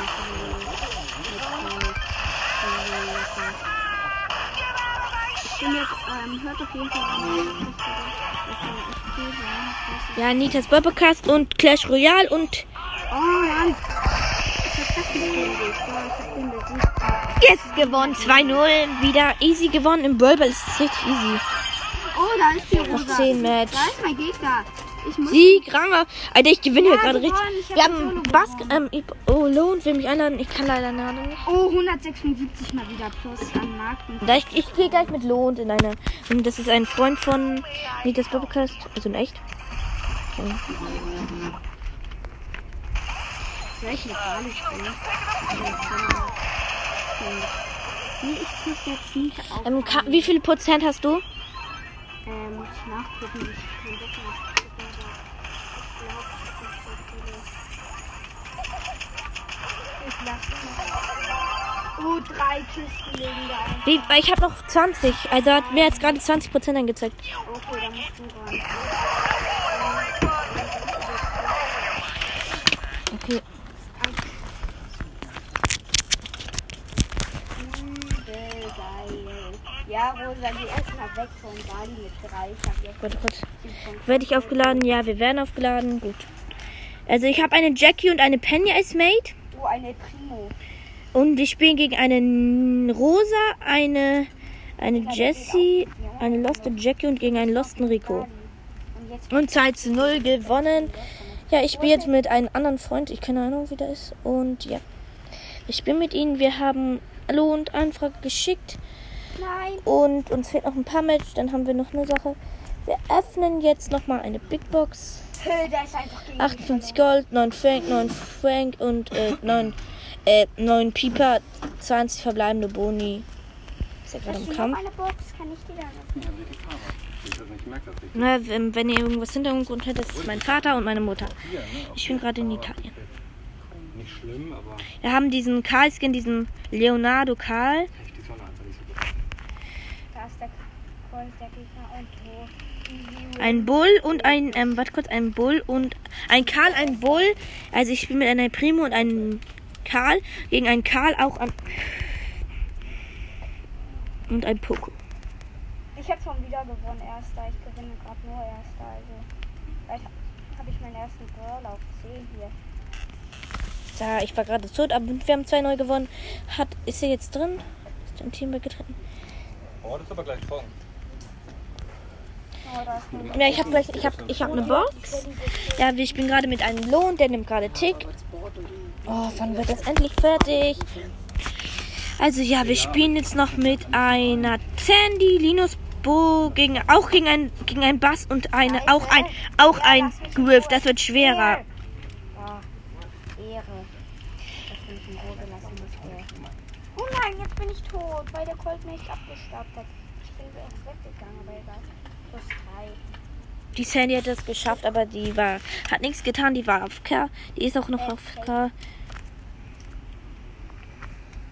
Ich 5.43 5.53
bin 5.59 5.75
jetzt, 5.75 5.97
ähm, 6.09 6.41
hört 6.41 6.61
auf 6.61 6.73
jeden 6.73 6.89
Fall 6.89 7.03
an. 7.03 7.75
Das. 9.15 10.17
Ja, 10.17 10.33
Nitas 10.33 10.65
Bobcast 10.65 11.27
und 11.27 11.59
Clash 11.59 11.87
Royale 11.87 12.27
und 12.31 12.65
Oh, 13.11 13.15
Mann. 13.15 13.75
Jetzt 17.41 17.75
gewonnen. 17.75 18.15
2-0. 18.15 19.01
Wieder 19.01 19.33
easy 19.39 19.67
gewonnen. 19.67 20.05
Im 20.05 20.17
Brawlball 20.17 20.47
ist 20.47 20.63
es 20.67 20.79
richtig 20.79 21.05
easy. 21.07 21.39
Oh, 22.17 22.39
da 22.39 22.57
ist 22.57 22.71
die 22.71 22.77
Rosa. 22.91 23.15
10 23.17 23.41
Match. 23.41 23.71
Da 23.73 23.79
ist 23.91 24.01
mein 24.03 24.17
Gegner. 24.17 24.63
Sieg, 25.29 25.71
Ranger. 25.71 26.05
Alter, 26.33 26.49
ich 26.49 26.61
gewinne 26.61 26.87
hier 26.87 26.95
Ja, 26.95 27.01
gerade 27.01 27.21
gewonnen. 27.21 27.37
richtig. 27.47 27.69
Ich 27.69 27.75
Wir 27.75 27.83
hab 27.83 27.91
haben 27.91 28.23
gewonnen. 28.23 28.89
Ähm, 28.91 29.03
oh, 29.27 29.45
Lohn 29.45 29.85
will 29.85 29.93
mich 29.93 30.07
einladen. 30.07 30.39
Ich 30.39 30.49
kann 30.49 30.65
leider 30.65 30.91
leider 30.91 31.11
nicht. 31.13 31.37
Oh, 31.45 31.69
176 31.69 32.73
mal 32.73 32.87
wieder 32.89 33.11
plus 33.21 33.39
an 33.53 33.77
Marken. 33.77 34.19
Da 34.25 34.37
ich, 34.37 34.45
ich 34.53 34.73
gehe 34.73 34.89
gleich 34.89 35.09
mit 35.09 35.23
Lohn 35.23 35.55
in 35.57 35.69
eine. 35.69 35.93
Das 36.41 36.57
ist 36.57 36.69
ein 36.69 36.85
Freund 36.87 37.19
von 37.19 37.63
Nitas 38.03 38.27
Bobcast. 38.29 38.73
Also 38.95 39.09
in 39.09 39.15
echt. 39.15 39.35
Soll 43.81 43.91
ich 43.93 44.05
eine 44.05 44.13
Karte 44.13 44.49
spielen? 44.51 44.93
Nee, 48.21 48.37
ich 48.41 48.67
muss 48.67 48.77
jetzt 48.85 49.15
nicht 49.15 49.39
auf. 49.51 49.65
Ähm, 49.65 49.83
ka- 49.83 50.03
wie 50.07 50.21
viel 50.21 50.39
Prozent 50.39 50.83
hast 50.83 51.03
du? 51.03 51.21
Ähm, 52.25 52.57
muss 52.57 52.67
ich 52.73 52.85
nachgucken, 52.91 53.49
ich 53.51 53.91
habe. 53.91 54.25
Ich 60.07 60.25
lasse 60.25 60.39
Oh, 61.97 62.19
drei 62.19 62.59
Kisten 62.73 63.17
liegen 63.17 63.47
da. 63.47 63.85
Wie, 63.85 63.99
weil 64.09 64.19
ich 64.19 64.29
habe 64.29 64.41
noch 64.41 64.67
20. 64.67 65.13
Also 65.31 65.51
hat 65.51 65.71
mir 65.71 65.85
jetzt 65.85 65.99
gerade 66.01 66.19
20 66.19 66.51
Prozent 66.51 66.77
angezeigt. 66.77 67.15
Okay, 67.47 67.79
dann 67.81 67.95
musst 67.95 68.11
du 68.19 68.23
ran. 68.39 68.61
Okay. 73.13 73.41
Übel 77.79 78.71
geil. 78.75 79.53
Ja, 79.87 80.11
Rosa, 80.11 80.14
geh 80.14 80.14
erstmal 80.14 80.14
weg 80.14 80.14
von 80.14 80.14
Bali 80.14 80.14
mit 80.14 80.14
drei. 80.14 80.14
Ich 80.14 80.14
hab 80.14 80.14
jetzt 80.14 80.14
Warte 83.01 83.17
kurz. 83.17 83.41
Werde 84.05 84.23
ich 84.23 84.35
aufgeladen? 84.35 84.83
Ja, 84.83 85.05
wir 85.05 85.19
werden 85.19 85.39
aufgeladen. 85.39 85.99
Gut. 85.99 86.15
Also 87.07 87.27
ich 87.27 87.41
habe 87.41 87.55
eine 87.55 87.75
Jackie 87.75 88.09
und 88.09 88.19
eine 88.19 88.37
Penny 88.39 88.71
als 88.71 88.93
Mate. 88.95 89.33
Oh, 89.61 89.65
eine 89.65 89.93
Primo. 89.93 90.49
Und 91.13 91.37
wir 91.37 91.45
spielen 91.45 91.77
gegen 91.77 91.95
eine 91.95 92.91
Rosa, 92.93 93.21
eine, 93.59 94.27
eine 94.77 95.05
Jessie, 95.13 95.87
eine 96.19 96.37
Loste 96.37 96.71
Jackie 96.75 97.07
und 97.07 97.19
gegen 97.19 97.37
einen 97.37 97.53
Losten 97.53 97.85
Rico. 97.85 98.27
Und 99.31 99.51
2 99.51 99.71
zu 99.73 99.93
0 99.93 100.21
gewonnen. 100.21 100.89
Ja, 101.51 101.61
ich 101.61 101.73
spiele 101.73 101.91
jetzt 101.91 102.07
mit 102.07 102.27
einem 102.27 102.49
anderen 102.53 102.79
Freund. 102.79 103.11
Ich 103.11 103.21
keine 103.21 103.45
Ahnung, 103.45 103.69
wie 103.69 103.75
der 103.75 103.91
ist. 103.91 104.15
Und 104.23 104.65
ja. 104.65 104.79
Ich 105.67 105.77
spiele 105.77 105.97
mit 105.97 106.13
ihnen. 106.13 106.39
Wir 106.39 106.59
haben 106.59 106.99
Hallo 107.27 107.53
und 107.53 107.73
Anfrage 107.75 108.15
geschickt. 108.21 108.77
Nein. 109.39 109.79
Und 109.85 110.31
uns 110.31 110.49
fehlt 110.49 110.65
noch 110.65 110.75
ein 110.75 110.83
paar 110.83 111.01
Match. 111.01 111.33
Dann 111.35 111.51
haben 111.51 111.65
wir 111.67 111.73
noch 111.73 111.93
eine 111.93 112.05
Sache. 112.05 112.35
Wir 112.85 112.97
öffnen 113.09 113.61
jetzt 113.61 113.91
nochmal 113.91 114.21
eine 114.21 114.39
Big 114.39 114.69
Box. 114.71 115.21
Hö, 115.43 115.49
da 115.71 115.83
ist 115.83 115.95
einfach 115.95 116.25
gegen 116.25 116.41
58 116.41 116.95
Gold, 116.95 117.31
9 117.31 117.51
Frank, 117.51 117.89
9 117.89 118.09
Frank 118.09 118.75
und 118.79 119.11
äh, 119.11 119.33
9, 119.41 119.73
äh, 120.25 120.47
9 120.57 120.91
Pieper, 120.91 121.39
20 121.79 122.21
verbleibende 122.21 122.67
Boni. 122.67 123.23
Ist 124.05 124.13
ja 124.13 124.19
gerade 124.19 124.37
im 124.39 124.49
Kampf. 124.49 124.77
eine 124.77 124.91
Box? 124.91 125.13
Kann 125.37 125.47
ich? 125.51 125.59
Na, 128.13 128.39
wenn, 128.47 128.75
wenn 128.75 128.89
ihr 128.89 128.99
irgendwas 128.99 129.33
Hintergrund 129.33 129.85
hört, 129.85 129.99
das 129.99 130.09
ist 130.09 130.27
mein 130.27 130.39
Vater 130.39 130.77
und 130.77 130.83
meine 130.83 131.01
Mutter. 131.01 131.27
Ich 131.95 132.07
bin 132.07 132.19
gerade 132.19 132.41
in 132.41 132.51
Italien. 132.51 132.91
Nicht 133.95 134.11
schlimm, 134.19 134.53
aber 134.53 134.77
Wir 135.01 135.11
haben 135.11 135.31
diesen 135.31 135.63
Karl-Skin, 135.63 136.13
diesen 136.13 136.47
Leonardo 136.71 137.35
Karl. 137.35 137.87
die 138.17 138.21
Sonne 138.21 138.41
einfach 138.43 138.63
nicht 138.65 138.77
so 138.77 138.85
gut. 138.85 138.95
Da 140.13 140.25
ist 140.27 140.39
der 140.39 140.47
Colt, 140.47 140.53
der 140.53 140.53
Gegner 140.53 141.01
und 141.01 141.04
wo. 141.04 141.04
Ein 143.39 143.65
Bull 143.65 143.89
und 144.03 144.25
ein, 144.25 144.51
ähm, 144.55 144.77
warte 144.77 144.91
kurz, 144.91 145.07
ein 145.07 145.31
Bull 145.31 145.63
und 145.67 145.95
ein 146.29 146.45
Karl, 146.45 146.73
ein 146.73 146.99
Bull. 146.99 147.23
Also 147.71 147.91
ich 147.91 148.01
spiele 148.01 148.19
mit 148.19 148.27
einer 148.27 148.49
Primo 148.49 148.83
und 148.83 148.93
einem 148.93 149.39
Karl 149.83 150.19
gegen 150.49 150.67
einen 150.67 150.83
Karl 150.83 151.15
auch 151.15 151.37
an. 151.37 151.51
Und 154.29 154.45
ein 154.45 154.57
Poco. 154.59 154.91
Ich 155.97 156.09
habe 156.09 156.21
schon 156.21 156.45
wieder 156.45 156.61
gewonnen, 156.61 157.01
erster. 157.01 157.47
Ich 157.49 157.73
gewinne 157.73 157.93
gerade 158.03 158.19
nur 158.25 158.37
erster. 158.37 158.85
Also, 158.85 159.13
vielleicht 159.85 160.03
habe 160.57 160.69
ich 160.69 160.81
meinen 160.81 160.95
ersten 160.95 161.25
Brawl 161.27 161.65
auf 161.65 161.79
10 162.01 162.27
hier. 162.35 162.51
Da, 163.99 164.19
ich 164.19 164.35
war 164.35 164.43
gerade 164.43 164.71
tot, 164.71 164.91
aber 164.91 165.05
wir 165.07 165.33
haben 165.33 165.45
zwei 165.45 165.61
neu 165.61 165.77
gewonnen. 165.77 166.09
Hat, 166.57 166.67
ist 166.85 167.01
er 167.01 167.09
jetzt 167.09 167.33
drin? 167.35 167.59
Ist 168.13 168.21
ein 168.21 168.31
Team 168.31 168.51
beigetreten? 168.51 168.93
Oh, 169.83 169.93
das 169.93 170.01
ist 170.01 170.11
aber 170.11 170.23
gleich 170.23 170.43
vorn. 170.45 170.65
Ja, 173.37 173.47
ich 173.47 173.59
habe 173.59 173.69
gleich, 173.69 173.89
ich 173.89 174.05
habe, 174.05 174.15
ich 174.27 174.41
habe 174.41 174.53
eine 174.53 174.61
Box. 174.63 175.27
Ja, 175.77 175.91
ich 175.91 176.13
bin 176.13 176.27
gerade 176.27 176.47
mit 176.47 176.61
einem 176.61 176.89
Lohn, 176.89 177.17
der 177.17 177.29
nimmt 177.29 177.47
gerade 177.47 177.69
Tick. 177.69 178.07
Oh, 179.05 179.29
wann 179.37 179.55
wird 179.55 179.69
das 179.69 179.81
endlich 179.81 180.13
fertig? 180.19 180.77
Also 182.17 182.41
ja, 182.41 182.65
wir 182.65 182.75
spielen 182.75 183.15
jetzt 183.15 183.35
noch 183.35 183.57
mit 183.57 183.93
einer 183.93 184.57
Sandy, 184.77 185.37
Linus 185.37 185.77
Bo 186.01 186.51
gegen 186.53 186.79
auch 186.87 187.09
gegen 187.09 187.27
ein 187.27 187.51
gegen 187.65 187.83
ein 187.83 187.99
Bass 187.99 188.27
und 188.27 188.53
eine 188.53 188.81
auch 188.87 189.09
ein 189.09 189.25
auch 189.57 189.79
ein 189.79 190.13
Griff. 190.33 190.67
Das 190.67 190.85
wird 190.85 190.99
schwerer. 190.99 191.61
Oh 196.97 197.03
nein, 197.21 197.33
jetzt 197.39 197.55
bin 197.55 197.69
ich 197.69 197.81
tot, 197.83 198.25
weil 198.31 198.45
der 198.45 198.55
Colt 198.55 198.83
mich 198.85 199.01
abgestaubt 199.01 199.75
hat. 199.75 199.85
Ich 200.23 200.31
bin 200.31 200.45
so 200.53 200.61
weggegangen, 200.85 201.39
aber 201.41 201.57
egal. 201.57 202.04
Plus. 202.35 203.77
Die 203.77 203.83
Sandy 203.83 204.15
hat 204.15 204.27
es 204.27 204.45
geschafft, 204.45 204.85
aber 204.85 205.05
die 205.05 205.35
war 205.35 205.59
hat 205.91 206.01
nichts 206.01 206.23
getan. 206.23 206.53
Die 206.53 206.65
war 206.65 206.83
auf 206.83 207.03
K. 207.03 207.29
Die 207.57 207.65
ist 207.65 207.77
auch 207.77 207.89
noch 207.89 208.01
auf 208.07 208.21
K. 208.45 208.71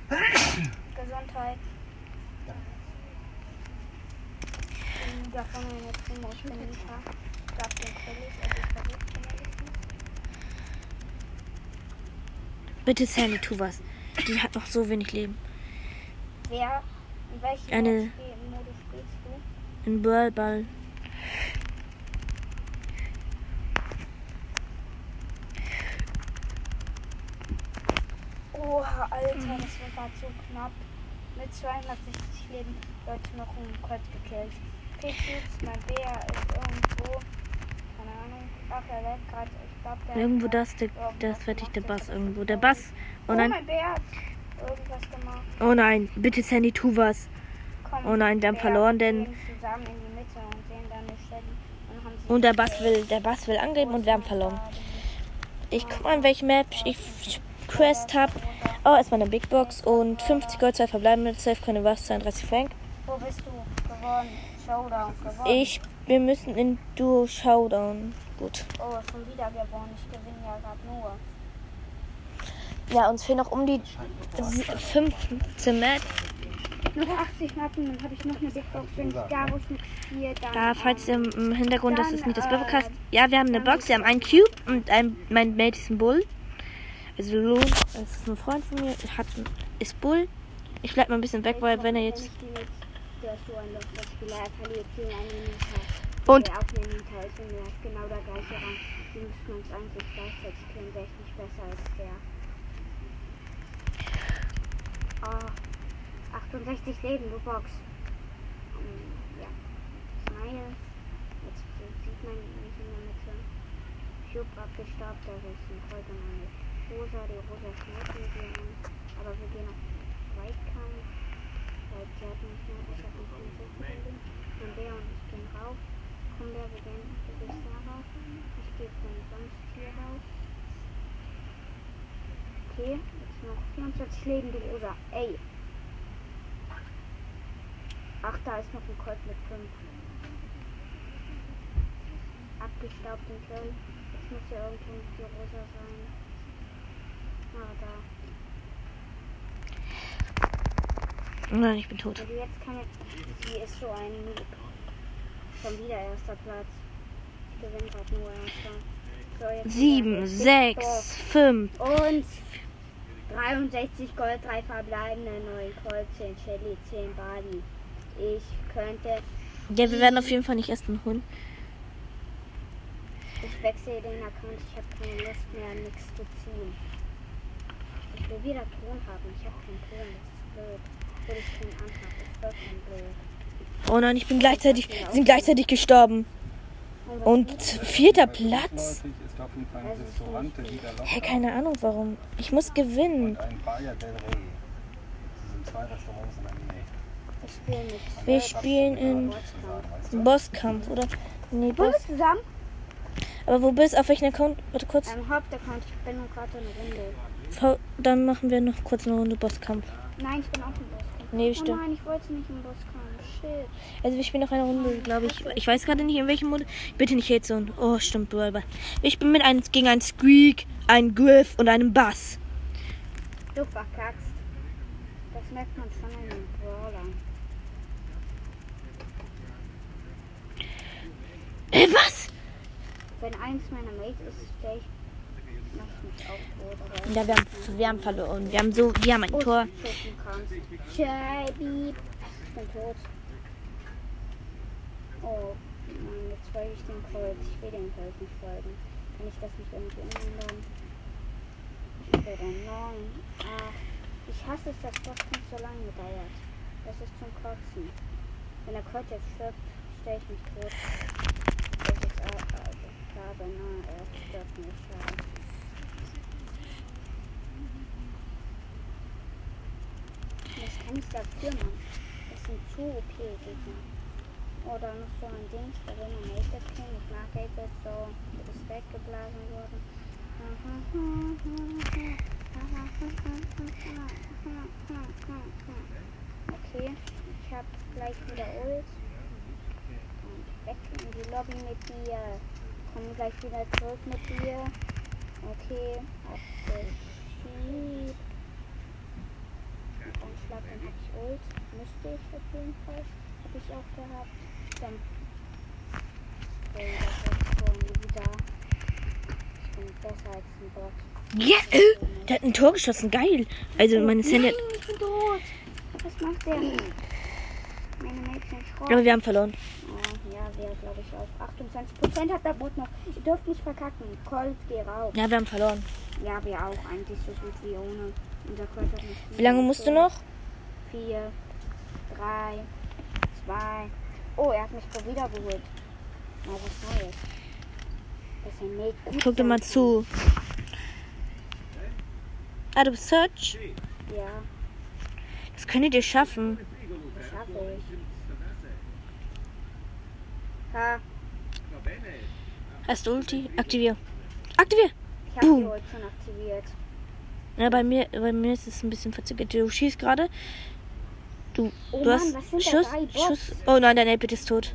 Gesundheit. 0.09 1.57
Bitte 12.85 13.05
Sandy, 13.05 13.37
tu 13.39 13.57
was. 13.59 13.81
Die 14.27 14.39
hat 14.39 14.53
noch 14.55 14.65
so 14.65 14.87
wenig 14.89 15.11
Leben. 15.13 15.37
Wer, 16.49 16.83
in 17.33 17.41
welchem 17.41 17.73
Eine- 17.73 17.89
Modus 17.89 18.11
spiel- 18.13 18.49
Modus 18.49 18.75
spielst 18.87 19.13
du? 19.23 19.31
Ein 19.85 20.01
Ballball. 20.01 20.65
Oha, 28.53 29.07
Alter, 29.09 29.35
das 29.35 29.47
war 29.47 29.89
gerade 29.95 30.13
so 30.21 30.27
knapp. 30.51 30.71
Mit 31.37 31.53
260 31.53 32.49
Leben 32.51 32.75
Leute 33.07 33.37
noch 33.37 33.47
einen 33.57 33.81
Colt 33.81 34.01
gekillt. 34.13 34.53
Pickles, 34.99 35.43
mein 35.65 35.79
Bär 35.87 36.19
ist 36.19 36.55
irgendwo. 36.55 37.19
Keine 37.97 38.11
Ahnung. 38.23 38.49
Ach, 38.69 38.83
er 38.89 39.11
lebt 39.11 39.29
gerade. 39.29 39.49
Ich 39.65 39.81
glaube, 39.81 39.97
der. 40.07 40.15
Irgendwo 40.15 40.47
das, 40.47 40.75
der, 40.75 40.89
das 41.19 41.43
fertig 41.43 41.67
der. 41.69 41.81
Bass 41.81 42.09
irgendwo. 42.09 42.43
Der 42.43 42.57
Bass. 42.57 42.93
Oh 43.27 43.31
Oh, 43.31 43.35
nein, 43.35 43.49
mein 43.49 43.65
Bär 43.65 43.89
hat 43.93 44.01
irgendwas 44.61 45.01
gemacht. 45.09 45.41
oh 45.59 45.73
nein, 45.73 46.09
bitte 46.15 46.43
Sandy, 46.43 46.71
tu 46.71 46.95
was. 46.95 47.27
Oh 48.05 48.15
nein, 48.15 48.41
wir 48.41 48.49
haben 48.49 48.57
verloren, 48.57 48.99
denn- 48.99 49.25
die 49.25 49.33
und 52.27 52.43
der 52.43 52.53
Bass 52.53 52.81
will, 52.81 53.03
der 53.05 53.19
Bass 53.19 53.47
will 53.47 53.57
angeben 53.57 53.93
und 53.93 54.05
wir 54.05 54.13
haben 54.13 54.23
verloren. 54.23 54.59
Ich 55.69 55.87
guck 55.87 56.03
mal, 56.03 56.15
in 56.15 56.23
welche 56.23 56.45
Map 56.45 56.67
ich 56.85 56.97
Quest 57.67 58.13
hab. 58.13 58.31
Oh, 58.85 58.95
erstmal 58.95 59.21
eine 59.21 59.29
Big 59.29 59.49
Box 59.49 59.81
und 59.81 60.21
50 60.21 60.59
Gold, 60.59 60.75
zwei 60.75 60.87
verbleibende, 60.87 61.35
12 61.35 61.61
keine 61.61 61.83
was, 61.83 62.05
32 62.05 62.45
Frank. 62.45 62.71
Wo 63.05 63.13
bist 63.17 63.39
du? 63.39 63.93
Gewonnen. 63.93 64.29
Showdown. 64.65 65.13
Gewonnen. 65.23 65.55
Ich, 65.55 65.81
wir 66.05 66.19
müssen 66.19 66.55
in 66.55 66.77
Duo 66.95 67.27
Showdown. 67.27 68.13
Gut. 68.37 68.65
Oh, 68.79 68.97
schon 69.11 69.25
wieder 69.31 69.49
gewonnen. 69.49 69.95
Ich 69.95 70.11
gewinne 70.11 70.37
ja 70.45 70.57
gerade 70.61 70.79
nur. 70.87 71.11
Ja, 72.93 73.09
uns 73.09 73.23
fehlen 73.23 73.37
noch 73.37 73.51
um 73.51 73.65
die 73.65 73.81
15 74.77 75.79
Map. 75.79 76.01
Noch 76.95 77.07
80 77.07 77.55
Mappen, 77.55 77.85
dann 77.85 78.03
habe 78.03 78.13
ich 78.13 78.25
noch 78.25 78.39
eine 78.39 78.49
Big 78.51 78.73
Box. 78.73 78.87
Wenn 78.95 79.07
ich 79.07 79.13
da, 79.13 79.45
wo 79.49 79.57
ich 79.57 79.69
mit 79.69 79.81
4 80.09 80.33
dann. 80.35 80.53
Da, 80.53 80.73
falls 80.73 81.07
ihr 81.07 81.15
ähm, 81.15 81.29
im 81.35 81.51
Hintergrund, 81.53 81.97
das 81.97 82.07
Dann, 82.07 82.15
ist 82.15 82.25
nicht 82.25 82.37
das 82.37 82.45
äh, 82.45 82.49
Bibelcast. 82.49 82.91
Ja, 83.11 83.31
wir 83.31 83.39
haben 83.39 83.47
eine 83.47 83.61
Box, 83.61 83.87
wir 83.87 83.95
haben 83.95 84.03
einen 84.03 84.19
Cube 84.19 84.51
und 84.67 84.89
ein, 84.89 85.15
mein 85.29 85.55
Mate 85.55 85.79
ist 85.79 85.89
ein 85.89 85.97
Bull. 85.97 86.23
Also 87.17 87.37
Lohn, 87.37 87.61
das 87.61 87.95
ist 87.95 88.27
ein 88.27 88.35
Freund 88.37 88.63
von 88.65 88.79
mir, 88.81 88.91
hat, 89.17 89.27
ist 89.79 89.99
Bull. 90.01 90.27
Ich 90.81 90.93
bleib 90.93 91.09
mal 91.09 91.15
ein 91.15 91.21
bisschen 91.21 91.43
weg, 91.43 91.57
weil 91.59 91.81
wenn 91.81 91.95
er 91.95 92.05
jetzt... 92.05 92.29
Und 96.25 96.49
genau 97.83 98.07
der 98.07 98.17
gleiche 98.19 98.53
Rang. 98.55 98.77
Die 99.13 99.19
müssen 99.19 99.53
uns 99.57 99.71
eigentlich 99.71 100.07
gleichzeitig 100.15 100.63
killen, 100.73 100.93
wäre 100.93 101.05
ich 101.05 101.15
nicht 101.19 101.35
besser 101.37 101.63
als 101.69 101.83
der. 101.97 102.15
Oh, 105.25 105.51
68 106.53 107.01
Leben, 107.01 107.31
du 107.33 107.39
Box. 107.41 107.65
Ähm, 108.77 109.09
ja. 109.41 109.49
Smile. 110.29 110.69
Jetzt 111.49 111.65
sieht 112.05 112.21
man 112.21 112.37
mich 112.61 112.77
in 112.77 112.89
der 112.93 113.01
Mitte. 113.09 113.33
Cube 114.29 114.53
abgestaubt, 114.53 115.17
da 115.25 115.33
ist 115.33 115.65
ein 115.73 115.81
Colt 115.89 116.05
und 116.13 116.21
eine 116.21 116.45
Rosa. 116.93 117.25
Die 117.25 117.41
Rosa 117.49 117.69
schmeckt 117.73 118.13
mit 118.21 118.29
ihr 118.37 118.53
an. 118.53 118.69
Aber 119.17 119.33
wir 119.33 119.49
gehen 119.49 119.65
auf 119.65 119.81
Weitkampf. 120.37 121.01
Weil 121.89 122.05
sie 122.05 122.25
hat 122.29 122.37
nicht 122.37 122.65
mehr, 122.69 122.85
ich 122.85 123.01
habe 123.01 123.17
nicht 123.17 123.33
mehr 123.33 123.49
so 123.57 123.65
Leben. 123.81 124.13
Und 124.13 124.73
der 124.77 124.93
und 124.93 125.09
ich 125.09 125.25
gehen 125.33 125.47
rauf. 125.57 125.77
Komm 126.37 126.53
der, 126.53 126.69
wir 126.69 126.81
gehen, 126.85 127.01
du 127.01 127.33
gehst 127.41 127.61
da 127.65 127.77
rauf. 127.81 128.05
Ich 128.05 128.69
gehe 128.77 128.93
von 129.01 129.17
sonst 129.33 129.57
hier 129.73 129.89
raus. 129.97 130.21
Okay, 132.69 132.93
jetzt 133.01 133.41
noch 133.41 133.57
24 133.73 134.25
Leben, 134.29 134.53
du 134.53 134.61
Rosa. 134.69 134.93
Ey. 135.09 135.33
Ach, 138.25 138.39
da 138.45 138.57
ist 138.57 138.73
noch 138.73 138.79
ein 138.79 138.97
Colt 139.03 139.17
mit 139.27 139.35
5. 139.49 139.59
Abgestaubten 142.57 143.35
Kill. 143.47 143.73
Jetzt 144.13 144.31
muss 144.31 144.41
ja 144.49 144.63
irgendwo 144.63 144.93
die 145.17 145.23
Rosa 145.23 145.63
sein. 145.75 145.97
Ah, 147.59 147.73
da. 147.81 147.93
Nein, 151.57 151.75
ich 151.75 151.87
bin 151.89 151.97
tot. 151.97 152.17
Also 152.17 152.33
jetzt 152.33 152.61
kann 152.63 152.79
ich. 152.79 152.87
Sie 153.45 153.57
ist 153.57 153.77
so 153.81 153.91
ein. 153.91 154.13
Schon 155.61 155.77
wieder 155.79 155.99
erster 155.99 156.37
Platz. 156.45 156.67
Ich 157.55 157.61
gewinne 157.61 157.89
gerade 157.91 158.15
nur 158.15 158.31
erster. 158.31 158.71
So, 159.37 159.45
jetzt 159.49 159.65
wieder 159.65 159.73
7, 159.73 160.21
Big 160.21 160.29
6, 160.29 160.85
Box. 160.85 161.17
5. 161.29 161.79
Und 161.81 162.25
63 163.33 164.15
Gold, 164.15 164.39
3 164.45 164.63
verbleibende, 164.63 165.31
9 165.31 165.73
Gold, 165.89 166.07
10 166.17 166.37
Shelly, 166.45 166.77
10 166.89 167.13
Bali. 167.15 167.61
Ich 168.17 168.73
könnte. 168.73 169.21
Ja, 169.69 169.91
wir 169.91 169.99
werden 169.99 170.17
auf 170.17 170.29
jeden 170.29 170.43
Fall 170.43 170.55
nicht 170.55 170.69
erst 170.69 170.87
einen 170.87 170.99
holen. 171.05 171.23
Ich 173.43 173.63
wechsle 173.63 173.93
den 174.01 174.23
Account, 174.23 174.59
ich 174.71 174.77
habe 174.77 174.87
keine 174.99 175.17
Lust 175.27 175.53
mehr, 175.53 175.83
nichts 175.83 176.05
zu 176.15 176.23
ziehen. 176.43 176.73
Ich 178.15 178.29
will 178.29 178.43
wieder 178.43 178.61
Ton 178.61 178.97
haben, 179.05 179.35
ich 179.37 179.45
habe 179.45 179.55
keinen 179.65 179.81
Ton, 179.89 180.07
das 180.55 180.65
ist 180.65 180.79
blöd. 180.79 181.27
Will 181.27 181.35
ich 181.39 181.59
keinen 181.59 181.73
anhaben, 181.73 182.15
das 182.41 182.53
ist 182.53 182.59
vollkommen 182.61 182.81
blöd. 182.87 183.91
Oh 183.91 183.99
nein, 183.99 184.15
ich 184.17 184.27
bin 184.27 184.39
gleichzeitig, 184.39 184.87
wir 184.89 185.11
sind 185.11 185.25
gleichzeitig 185.25 185.67
gestorben. 185.67 186.25
was 187.05 187.25
Und 187.25 187.61
vierter 187.61 188.27
Platz? 188.27 189.03
Hä, 191.03 191.19
keine 191.19 191.53
Ahnung 191.53 191.73
warum. 191.81 192.17
Ich 192.37 192.51
muss 192.53 192.73
gewinnen. 192.73 193.31
und 193.31 193.39
ein 193.39 193.59
Bayer 193.65 193.95
del 193.95 194.09
Rey. 194.09 194.19
Das 194.23 195.51
sind 195.51 195.67
zwei 195.67 195.83
Restaurants 195.83 196.37
in 196.37 196.43
der 196.43 196.53
Nähe. 196.53 196.72
Wir 198.25 198.41
spielen 198.41 198.97
in 198.97 200.23
Bosskampf. 200.23 200.87
Oder? 200.89 201.07
Nee, 201.51 201.71
Boss. 201.71 201.93
wir 202.07 202.15
zusammen? 202.15 202.39
Aber 203.45 203.61
wo 203.61 203.71
bist 203.71 203.97
auf 203.97 204.07
welchen 204.09 204.25
Account? 204.25 204.57
Warte 204.71 204.85
kurz. 204.85 205.13
Am 205.13 205.27
Hauptaccount, 205.27 205.83
ich 205.85 205.93
bin 206.05 206.17
nur 206.17 206.27
gerade 206.27 206.49
eine 206.57 206.67
Runde. 207.61 207.79
Dann 207.97 208.25
machen 208.25 208.49
wir 208.49 208.61
noch 208.61 208.83
kurz 208.83 209.05
eine 209.05 209.15
Runde 209.17 209.35
Bosskampf. 209.35 209.85
Nein, 210.21 210.39
ich 210.39 210.47
bin 210.49 210.63
auch 210.63 210.67
im 210.67 210.73
Bosskampf. 210.73 211.33
Nee, 211.33 211.49
Oh 211.51 211.53
stimmt. 211.53 211.81
nein, 211.81 211.93
ich 211.93 212.05
wollte 212.05 212.33
nicht 212.33 212.49
im 212.49 212.61
Bosskampf. 212.63 213.03
Shit. 213.41 213.49
Also 214.03 214.17
wir 214.17 214.23
spielen 214.23 214.43
noch 214.43 214.51
eine 214.51 214.63
Runde, 214.63 214.97
glaube 215.03 215.25
ich. 215.27 215.45
Ich 215.55 215.67
weiß 215.67 215.83
gerade 215.85 216.03
nicht, 216.03 216.17
in 216.17 216.27
welchem 216.27 216.49
Mode. 216.49 216.65
Bitte 216.97 217.15
nicht 217.15 217.29
Hate 217.29 217.41
Zone. 217.41 217.71
Oh, 217.79 217.99
stimmt, 217.99 218.29
Brawler. 218.29 218.63
Ich 219.01 219.19
bin 219.19 219.31
mit 219.31 219.43
einem 219.43 219.61
gegen 219.71 219.87
einen 219.87 220.01
Squeak, 220.01 220.65
einen 220.87 221.13
Griff 221.15 221.55
und 221.57 221.67
einem 221.67 221.93
Bass. 221.93 222.37
Du 223.55 223.65
verkackst. 223.65 224.27
Das 225.33 225.43
merkt 225.51 225.77
man 225.77 225.87
schon 225.91 226.05
an 226.05 226.29
den 226.29 226.47
Brawler. 226.61 227.03
Äh, 231.73 231.87
was? 231.91 232.27
Wenn 233.19 233.33
eins 233.41 233.63
meiner 233.71 233.91
Mates 233.93 234.19
ist, 234.27 234.53
stell 234.59 234.77
ich 234.77 234.83
mach 235.75 235.85
ich 235.87 236.03
mich 236.13 236.29
auch 236.29 236.37
tot. 236.61 236.77
Aber 236.85 237.11
Ja, 237.15 237.27
wir 237.27 237.35
haben, 237.35 237.77
wir 237.77 237.87
haben 237.87 237.99
verloren. 237.99 238.51
Wir 238.51 238.59
haben 238.59 238.71
so, 238.71 238.93
wir 239.01 239.13
haben 239.15 239.23
ein 239.23 239.33
Oh, 239.33 239.39
Tor. 239.39 239.67
Ich 239.89 240.13
bin 240.97 241.95
tot. 242.73 242.95
Oh, 245.23 245.55
Mann, 246.05 246.29
jetzt 246.29 246.49
folge 246.53 246.73
ich 246.77 246.83
dem 246.85 247.01
Colt. 247.11 247.37
Ich 247.41 247.61
will 247.63 247.71
dem 247.71 247.91
Colt 247.95 248.21
nicht 248.21 248.33
folgen. 248.39 248.73
Kann 249.17 249.27
ich 249.27 249.39
das 249.41 249.49
nicht 249.57 249.73
irgendwie 249.73 250.01
umändern? 250.01 250.57
Ich 252.11 252.25
will 252.25 252.37
den. 252.37 252.67
Ach, 253.39 253.73
ich 254.29 254.45
hasse 254.47 254.69
es, 254.69 254.75
dass 254.83 254.93
das 255.01 255.25
nicht 255.31 255.49
so 255.49 255.57
lange 255.57 255.89
dauert. 255.97 256.35
Das 256.85 256.95
ist 257.01 257.13
zum 257.17 257.33
Kotzen. 257.41 257.89
Wenn 258.65 258.73
der 258.75 258.83
Colt 258.83 259.05
jetzt 259.09 259.25
stirbt, 259.33 259.57
stell 260.03 260.19
ich 260.21 260.29
mich 260.29 260.39
tot. 260.53 261.52
Das 262.23 262.31
ist. 264.57 264.73
Das 270.55 270.79
kann 270.85 270.97
ich 270.97 271.07
dafür, 271.09 271.51
Mann. 271.51 271.73
Das 272.31 272.43
sind 272.43 272.59
zu 272.73 272.81
OP 272.81 273.17
Gegner. 273.17 273.81
Oder 274.65 274.93
noch 274.93 275.11
so 275.19 275.27
ein 275.27 275.49
Dings, 275.51 275.75
da 275.85 275.91
will 275.97 276.07
man 276.07 276.37
Apex 276.37 276.63
kriegen. 276.73 276.95
Ich 276.95 277.11
mag 277.11 277.27
Apex 277.35 277.69
so. 277.83 278.07
Du 278.31 278.37
bist 278.37 278.69
weggeblasen 278.69 279.45
worden. 279.51 279.81
Okay, 286.47 286.95
ich 287.43 287.53
hab 287.53 287.65
gleich 287.93 288.15
wieder 288.31 288.47
Ult. 288.65 289.02
Und 290.63 290.67
weg 290.67 290.77
in 290.93 291.11
die 291.11 291.29
Lobby 291.29 291.55
mit 291.67 291.81
dir. 291.89 292.39
Komm 292.93 293.15
gleich 293.15 293.33
wieder 293.43 293.65
zurück 293.77 293.99
mit 294.05 294.29
dir. 294.29 294.59
Okay, 295.43 295.99
abgeschiebt. 296.31 298.15
Anschlag, 300.21 300.63
dann 300.69 300.81
hab 300.83 300.95
ich 301.01 301.09
Ult. 301.21 301.43
Müsste 301.73 302.07
ich 302.07 302.25
auf 302.35 302.47
jeden 302.53 302.75
Fall. 302.85 303.03
Hab 303.43 303.53
ich 303.55 303.67
auch 303.71 303.89
gehabt. 303.95 304.33
Dann. 304.81 304.95
Wieder. 308.03 308.29
Ich 309.63 309.69
bin 309.75 309.87
besser 310.01 310.29
als 310.29 310.47
ein 310.61 310.69
Bot. 310.73 310.95
Ja, 311.37 311.57
äh, 311.71 311.95
der 312.27 312.35
hat 312.35 312.43
ein 312.43 312.53
Tor 312.53 312.73
geschossen. 312.73 313.11
Geil. 313.11 313.45
Also 313.77 313.99
meine 313.99 314.23
Sandy 314.23 314.49
hat... 314.49 314.55
Ich 314.79 314.87
bin 314.87 314.97
tot. 314.97 315.41
Was 316.03 316.21
macht 316.21 316.45
der? 316.45 316.55
Meine 318.03 318.19
Mädchen 318.19 318.59
Schrott. 318.65 318.91
Aber 318.91 319.03
wir 319.03 319.11
haben 319.13 319.21
verloren. 319.21 319.53
Oh, 319.87 320.33
ja, 320.33 320.45
wir 320.57 320.75
glaube 320.75 320.99
ich 320.99 321.13
auch. 321.15 322.27
28% 322.27 322.33
hat 322.33 322.45
der 322.45 322.53
Bot 322.53 322.77
noch. 322.77 322.87
Ihr 323.15 323.21
dürft 323.21 323.47
nicht 323.47 323.61
verkacken. 323.61 324.05
Colt, 324.25 324.55
geh 324.67 324.81
raus. 324.81 325.13
Ja, 325.15 325.29
wir 325.29 325.37
haben 325.37 325.45
verloren. 325.45 325.83
Ja, 326.23 326.43
wir 326.43 326.57
auch 326.57 326.91
eigentlich 326.91 327.17
so 327.25 327.31
gut 327.41 327.53
wie 327.63 327.75
ohne. 327.75 328.11
Unser 328.47 328.65
Colt 328.67 328.91
hat 328.91 329.03
nicht. 329.03 329.37
Wie 329.37 329.41
lange 329.41 329.61
musst 329.61 329.87
du 329.87 329.91
noch? 329.91 330.11
4, 330.91 331.31
3, 332.17 332.59
2. 333.45 333.55
Oh, 334.35 334.51
er 334.51 334.63
hat 334.63 334.71
mich 334.71 334.83
wohl 334.93 335.11
wieder 335.11 335.29
geholt. 335.29 335.61
Na, 336.45 336.53
was 336.53 337.01
Neues. 337.01 337.15
Das 338.43 338.53
ist 338.53 338.61
ein 338.61 338.77
Mate. 338.77 339.23
Guck 339.23 339.35
dir 339.37 339.43
mal 339.45 339.61
zu. 339.61 340.05
Ah, 342.75 342.83
du 342.83 342.91
bist 342.91 343.07
Search? 343.07 343.57
Ja, 344.15 344.27
Das 345.53 345.65
könntet 345.67 345.93
ihr 345.93 346.01
schaffen. 346.01 346.57
Ich. 347.49 347.97
Ha, 350.73 350.99
Hast 352.87 353.07
du 353.07 353.13
Ulti? 353.13 353.49
Aktivier. 353.55 353.95
Aktivier! 354.57 354.89
ich 355.27 355.35
habe 355.37 355.45
die. 355.45 355.63
Ult 355.63 355.81
schon 355.91 356.03
aktiviert. 356.03 356.63
Ja, 357.57 357.69
bei 357.69 357.83
mir, 357.83 358.07
bei 358.11 358.33
mir 358.33 358.53
ist 358.53 358.67
es 358.67 358.83
ein 358.83 358.89
bisschen 358.89 359.13
verzögert. 359.13 359.53
Du 359.53 359.69
schießt 359.69 359.99
gerade. 359.99 360.29
Du, 361.53 361.71
Oh 361.91 362.03
du 362.03 362.09
Mann, 362.09 362.35
hast 362.35 362.63
Schuss? 362.63 362.87
Schuss. 363.13 363.55
Oh 363.67 363.77
nein, 363.79 363.95
dein 363.95 364.07
8 364.09 364.31
ist 364.31 364.47
tot. 364.47 364.73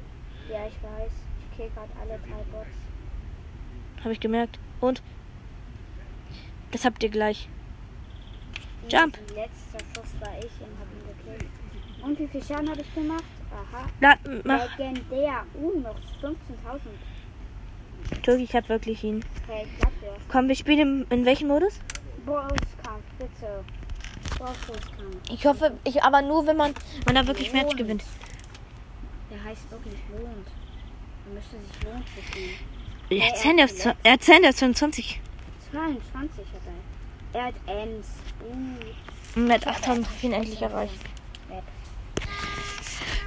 Ja, 0.48 0.66
ich 0.66 0.74
weiß. 0.82 1.10
Ich 1.50 1.56
kill 1.56 1.70
gerade 1.74 1.92
alle 2.00 2.18
drei 2.20 2.42
Bots. 2.52 4.04
Habe 4.04 4.12
ich 4.12 4.20
gemerkt. 4.20 4.58
Und? 4.80 5.02
Das 6.70 6.84
habt 6.84 7.02
ihr 7.02 7.10
gleich. 7.10 7.48
Jump. 8.88 9.18
Letzter 9.34 9.84
Schuss 9.92 10.14
war 10.20 10.38
ich 10.38 10.44
und 10.60 10.78
hab 10.78 10.86
ihn. 10.92 11.07
Und 12.08 12.18
wie 12.18 12.26
viel 12.26 12.42
Schaden 12.42 12.70
habe 12.70 12.80
ich 12.80 12.94
gemacht? 12.94 13.22
Aha. 13.52 13.86
Na, 14.00 14.14
mach. 14.44 14.78
Legendär. 14.78 15.44
Uh, 15.54 15.78
noch 15.80 15.94
15.000. 16.22 16.32
Togi, 18.22 18.44
ich 18.44 18.54
hab 18.54 18.66
wirklich 18.70 19.04
ihn. 19.04 19.22
Hey, 19.46 19.66
klappt 19.78 20.02
ja. 20.02 20.08
Komm, 20.30 20.48
wir 20.48 20.54
spielen 20.54 21.04
in, 21.10 21.18
in 21.18 21.26
welchem 21.26 21.48
Modus? 21.48 21.78
Bosskampf, 22.24 23.04
bitte. 23.18 23.62
Bosskampf. 24.38 24.86
Ich 25.30 25.44
hoffe, 25.44 25.76
ich 25.84 26.02
aber 26.02 26.22
nur, 26.22 26.46
wenn 26.46 26.56
man, 26.56 26.72
man 27.04 27.14
da 27.14 27.26
wirklich 27.26 27.52
Match 27.52 27.76
gewinnt. 27.76 28.02
Der 29.30 29.44
heißt 29.44 29.70
wirklich 29.70 30.00
lohnt. 30.10 30.48
Man 31.26 31.34
müsste 31.34 31.56
sich 31.60 31.82
lohnt 31.84 32.06
zu 32.06 32.22
spielen. 32.22 32.54
Er 33.10 33.26
hat 33.28 33.36
zw- 33.70 33.94
er 34.02 34.12
hat 34.12 34.24
Sandy 34.24 34.48
auf 34.48 34.54
22. 34.54 35.20
22 35.70 36.46
hat 36.54 36.62
er. 37.34 37.38
Er 37.38 37.44
hat 37.48 37.54
Ems. 37.66 38.06
Uh. 38.40 39.38
Und 39.38 39.50
er 39.50 39.56
hat 39.56 39.66
8000 39.66 40.06
Trophäen 40.06 40.32
endlich 40.32 40.62
erreicht. 40.62 40.94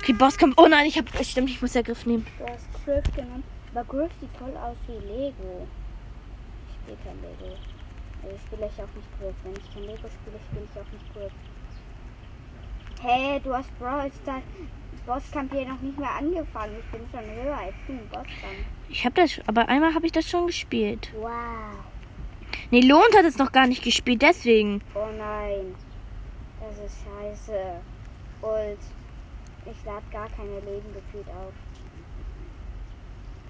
Okay, 0.01 0.13
Boss 0.13 0.35
kommt. 0.35 0.57
Oh 0.57 0.67
nein, 0.67 0.87
ich 0.87 0.97
hab. 0.97 1.05
Stimmt, 1.23 1.51
ich 1.51 1.61
muss 1.61 1.75
ja 1.75 1.83
Griff 1.83 2.07
nehmen. 2.07 2.25
Du 2.39 2.45
hast 2.45 2.67
Griff 2.83 3.03
genommen. 3.15 3.43
Aber 3.73 3.83
Griff 3.85 4.11
sieht 4.19 4.35
voll 4.37 4.55
aus 4.57 4.75
wie 4.87 4.93
Lego. 4.93 5.67
Ich 6.67 6.75
spiele 6.81 6.97
kein 7.05 7.21
Lego. 7.21 7.55
Also 8.23 8.37
spiele 8.47 8.69
ich 8.73 8.81
auch 8.81 8.95
nicht 8.95 9.19
Griff. 9.19 9.35
Wenn 9.43 9.53
ich 9.53 9.73
kein 9.73 9.83
Lego 9.83 10.07
spiele, 10.09 10.39
spiele 10.49 10.67
ich 10.73 10.79
auch 10.79 10.91
nicht 10.91 11.13
Griff. 11.13 11.31
Hey, 13.03 13.39
du 13.43 13.53
hast 13.53 13.79
Brawl 13.79 14.11
Stars 14.23 14.43
Bosskampf 15.05 15.51
hier 15.53 15.67
noch 15.67 15.81
nicht 15.81 15.97
mehr 15.97 16.15
angefangen. 16.15 16.75
Ich 16.79 16.91
bin 16.91 17.01
schon 17.11 17.43
höher 17.43 17.57
als 17.57 17.73
du 17.85 17.93
im 17.93 18.07
Bosskampf. 18.09 18.65
Ich 18.89 19.05
hab 19.05 19.15
das, 19.15 19.39
aber 19.47 19.69
einmal 19.69 19.93
habe 19.93 20.05
ich 20.05 20.11
das 20.11 20.29
schon 20.29 20.47
gespielt. 20.47 21.11
Wow. 21.15 21.31
Nee, 22.71 22.81
Lohnt 22.81 23.15
hat 23.15 23.25
es 23.25 23.37
noch 23.37 23.51
gar 23.51 23.67
nicht 23.67 23.83
gespielt, 23.83 24.21
deswegen. 24.21 24.81
Oh 24.95 25.07
nein. 25.17 25.75
Das 26.59 26.77
ist 26.85 27.03
scheiße. 27.03 27.81
Und 28.41 28.77
ich 29.65 29.85
lade 29.85 30.03
gar 30.11 30.29
keine 30.29 30.59
Leben 30.59 30.93
gefühlt 30.93 31.27
auf. 31.29 31.53